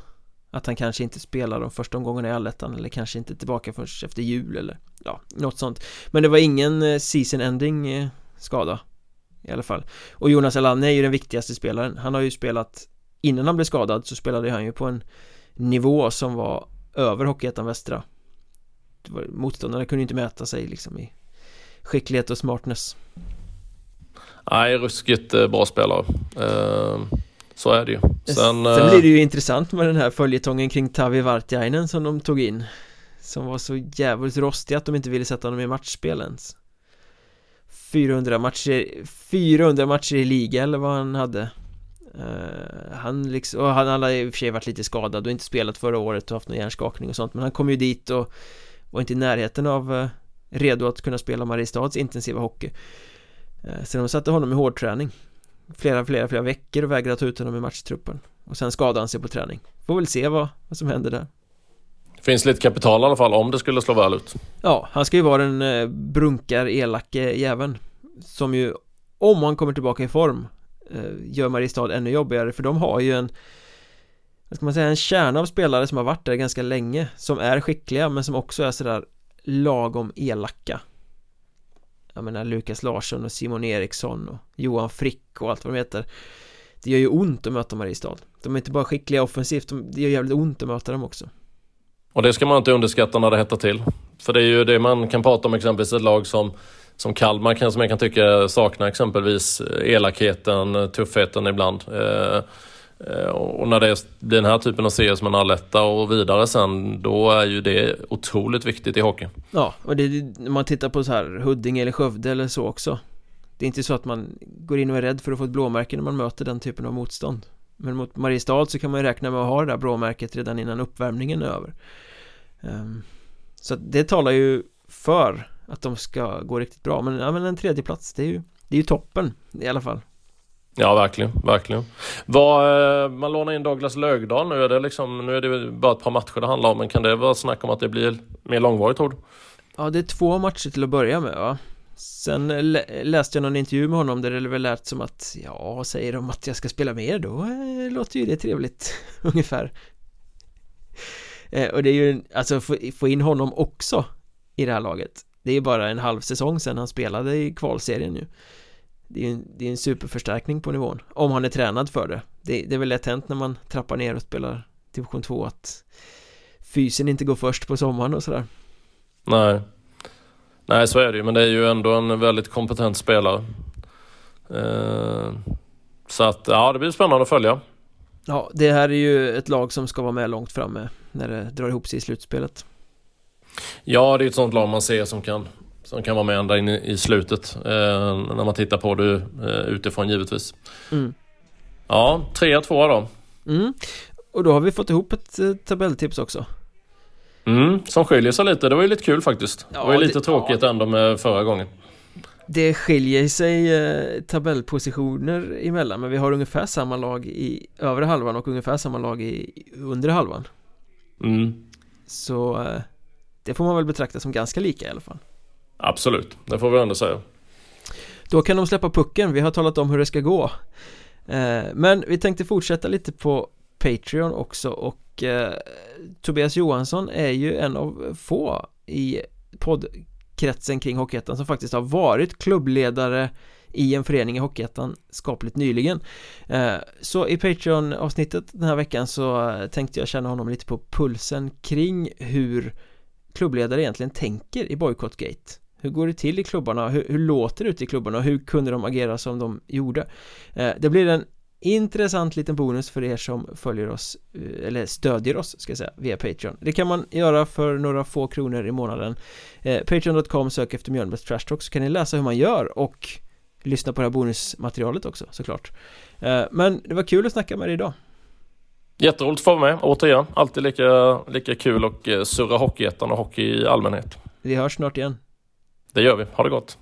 [0.54, 4.02] att han kanske inte spelar de första omgångarna i allettan eller kanske inte tillbaka först
[4.02, 5.84] efter jul eller ja, något sånt.
[6.10, 8.80] Men det var ingen eh, season ending eh, skada
[9.42, 9.84] i alla fall.
[10.12, 11.98] Och Jonas Alanne är ju den viktigaste spelaren.
[11.98, 12.88] Han har ju spelat
[13.20, 15.04] Innan han blev skadad så spelade han ju på en
[15.54, 18.02] nivå som var över Hockeyettan Västra.
[19.28, 21.12] Motståndarna kunde inte mäta sig liksom i
[21.82, 22.96] skicklighet och smartness.
[24.50, 26.04] Nej, ruskigt eh, bra spelare.
[26.36, 27.08] Ehm,
[27.54, 28.00] så är det ju.
[28.24, 32.20] Sen, Sen blir det ju intressant med den här följetongen kring Tavi Vartiainen som de
[32.20, 32.64] tog in
[33.24, 36.56] som var så jävligt rostig att de inte ville sätta honom i matchspel ens.
[37.68, 41.50] 400 matcher 400 matcher i liga eller vad han hade.
[42.18, 45.30] Uh, Han liksom, och han, han hade i och för sig varit lite skadad och
[45.30, 48.10] inte spelat förra året och haft någon hjärnskakning och sånt Men han kom ju dit
[48.10, 48.32] och
[48.90, 50.06] var inte i närheten av uh,
[50.50, 52.70] redo att kunna spela Mariestads intensiva hockey.
[53.64, 55.10] Uh, Så de satte honom i hårdträning
[55.76, 58.20] Flera, flera, flera veckor och vägrade ta ut honom i matchtruppen.
[58.44, 59.60] Och sen skadade han sig på träning.
[59.86, 61.26] Får väl se vad, vad som händer där.
[62.22, 64.34] Finns lite kapital i alla fall om det skulle slå väl ut.
[64.62, 67.78] Ja, han ska ju vara den eh, brunkar elake jäveln.
[68.20, 68.74] Som ju,
[69.18, 70.46] om han kommer tillbaka i form
[70.90, 72.52] eh, Gör Mariestad ännu jobbigare.
[72.52, 73.28] För de har ju en
[74.48, 77.08] Vad ska man säga, en kärna av spelare som har varit där ganska länge.
[77.16, 79.04] Som är skickliga men som också är sådär
[79.42, 80.80] lagom elaka
[82.14, 86.04] jag menar Lukas Larsson och Simon Eriksson och Johan Frick och allt vad de heter
[86.82, 90.00] Det gör ju ont att möta Mariestad De är inte bara skickliga offensivt, de, det
[90.00, 91.28] gör jävligt ont att möta dem också
[92.14, 93.82] och det ska man inte underskatta när det hettar till.
[94.22, 96.52] För det är ju det man kan prata om exempelvis ett lag som
[96.96, 101.84] som Kalmar som jag kan tycka saknar exempelvis eh, elakheten, tuffheten ibland.
[101.92, 102.42] Eh,
[103.00, 106.46] Eh, och när det blir den här typen av serier som en alletta och vidare
[106.46, 109.28] sen, då är ju det otroligt viktigt i hockey.
[109.50, 112.98] Ja, och det, när man tittar på så här Huddinge eller Skövde eller så också.
[113.58, 115.50] Det är inte så att man går in och är rädd för att få ett
[115.50, 117.46] blåmärke när man möter den typen av motstånd.
[117.76, 120.58] Men mot Mariestad så kan man ju räkna med att ha det där blåmärket redan
[120.58, 121.74] innan uppvärmningen är över.
[122.60, 123.02] Ehm,
[123.54, 127.56] så det talar ju för att de ska gå riktigt bra men, ja, men en
[127.56, 130.00] tredje plats det är ju Det är ju toppen i alla fall
[130.76, 131.84] Ja verkligen, verkligen.
[132.26, 134.64] Var, eh, Man lånar in Douglas Lögdahl nu.
[134.64, 137.02] Är det liksom Nu är det bara ett par matcher det handlar om men kan
[137.02, 139.16] det vara snack om att det blir mer långvarigt tror du?
[139.76, 141.58] Ja det är två matcher till att börja med va.
[141.96, 145.84] Sen eh, läste jag någon intervju med honom där det väl lät som att Ja,
[145.84, 147.42] säger de att jag ska spela mer då?
[147.42, 149.72] Eh, låter ju det trevligt ungefär.
[151.50, 154.04] Eh, och det är ju, alltså få, få in honom också
[154.56, 155.20] i det här laget.
[155.42, 158.26] Det är ju bara en halv säsong sedan han spelade i kvalserien nu
[159.08, 162.22] det är en, det är en superförstärkning på nivån Om han är tränad för det.
[162.42, 165.84] Det, det är väl lätt hänt när man trappar ner och spelar division 2 att
[166.74, 168.44] Fysen inte går först på sommaren och sådär.
[169.24, 169.60] Nej.
[170.66, 173.44] Nej så är det ju men det är ju ändå en väldigt kompetent spelare.
[174.50, 175.32] Eh,
[176.08, 177.60] Så att ja det blir spännande att följa.
[178.24, 181.50] Ja, det här är ju ett lag som ska vara med långt framme när det
[181.52, 182.64] drar ihop sig i slutspelet.
[183.84, 185.48] Ja, det är ett sånt lag man ser som kan,
[185.84, 187.56] som kan vara med ända in i, slutet.
[187.56, 187.70] Eh,
[188.36, 190.54] när man tittar på det eh, utifrån givetvis.
[190.92, 191.14] Mm.
[191.88, 193.08] Ja, 3-2 då.
[193.52, 193.74] Mm.
[194.32, 196.46] Och då har vi fått ihop ett eh, tabelltips också.
[197.44, 198.68] Mm, som skiljer sig lite.
[198.68, 199.66] Det var ju lite kul faktiskt.
[199.72, 200.68] Ja, det var ju lite det, tråkigt ja.
[200.68, 201.66] ändå med förra gången.
[202.46, 208.36] Det skiljer sig eh, tabellpositioner emellan men vi har ungefär samma lag i övre halvan
[208.36, 210.48] och ungefär samma lag i undre halvan
[211.24, 211.70] mm.
[212.06, 212.66] Så
[213.42, 215.18] det får man väl betrakta som ganska lika i alla fall
[215.76, 217.20] Absolut, det får vi ändå säga.
[218.30, 220.50] Då kan de släppa pucken, vi har talat om hur det ska gå.
[221.26, 223.48] Eh, men vi tänkte fortsätta lite på
[223.78, 225.52] Patreon också och eh,
[226.20, 229.20] Tobias Johansson är ju en av få i
[229.58, 233.30] poddkretsen kring Hockeyettan som faktiskt har varit klubbledare
[233.72, 236.00] i en förening i Hockeyettan skapligt nyligen.
[236.46, 241.50] Eh, så i Patreon-avsnittet den här veckan så tänkte jag känna honom lite på pulsen
[241.60, 242.74] kring hur
[243.32, 246.88] klubbledare egentligen tänker i Boycottgate hur går det till i klubbarna?
[246.88, 248.20] Hur, hur låter det ute i klubbarna?
[248.20, 250.06] Hur kunde de agera som de gjorde?
[250.54, 251.24] Eh, det blir en
[251.60, 255.90] intressant liten bonus för er som följer oss eh, eller stödjer oss ska jag säga
[255.96, 256.56] via Patreon.
[256.60, 259.16] Det kan man göra för några få kronor i månaden.
[259.62, 263.08] Eh, Patreon.com sök efter Mjölnbergs Trash Talk så kan ni läsa hur man gör och
[263.62, 265.72] lyssna på det här bonusmaterialet också såklart.
[266.18, 267.92] Eh, men det var kul att snacka med dig idag.
[268.98, 270.26] Jätteroligt att få vara med återigen.
[270.34, 274.18] Alltid lika, lika kul och eh, surra Hockeyettan och hockey i allmänhet.
[274.42, 275.16] Vi hörs snart igen
[275.94, 276.78] det gör vi, ha det gott.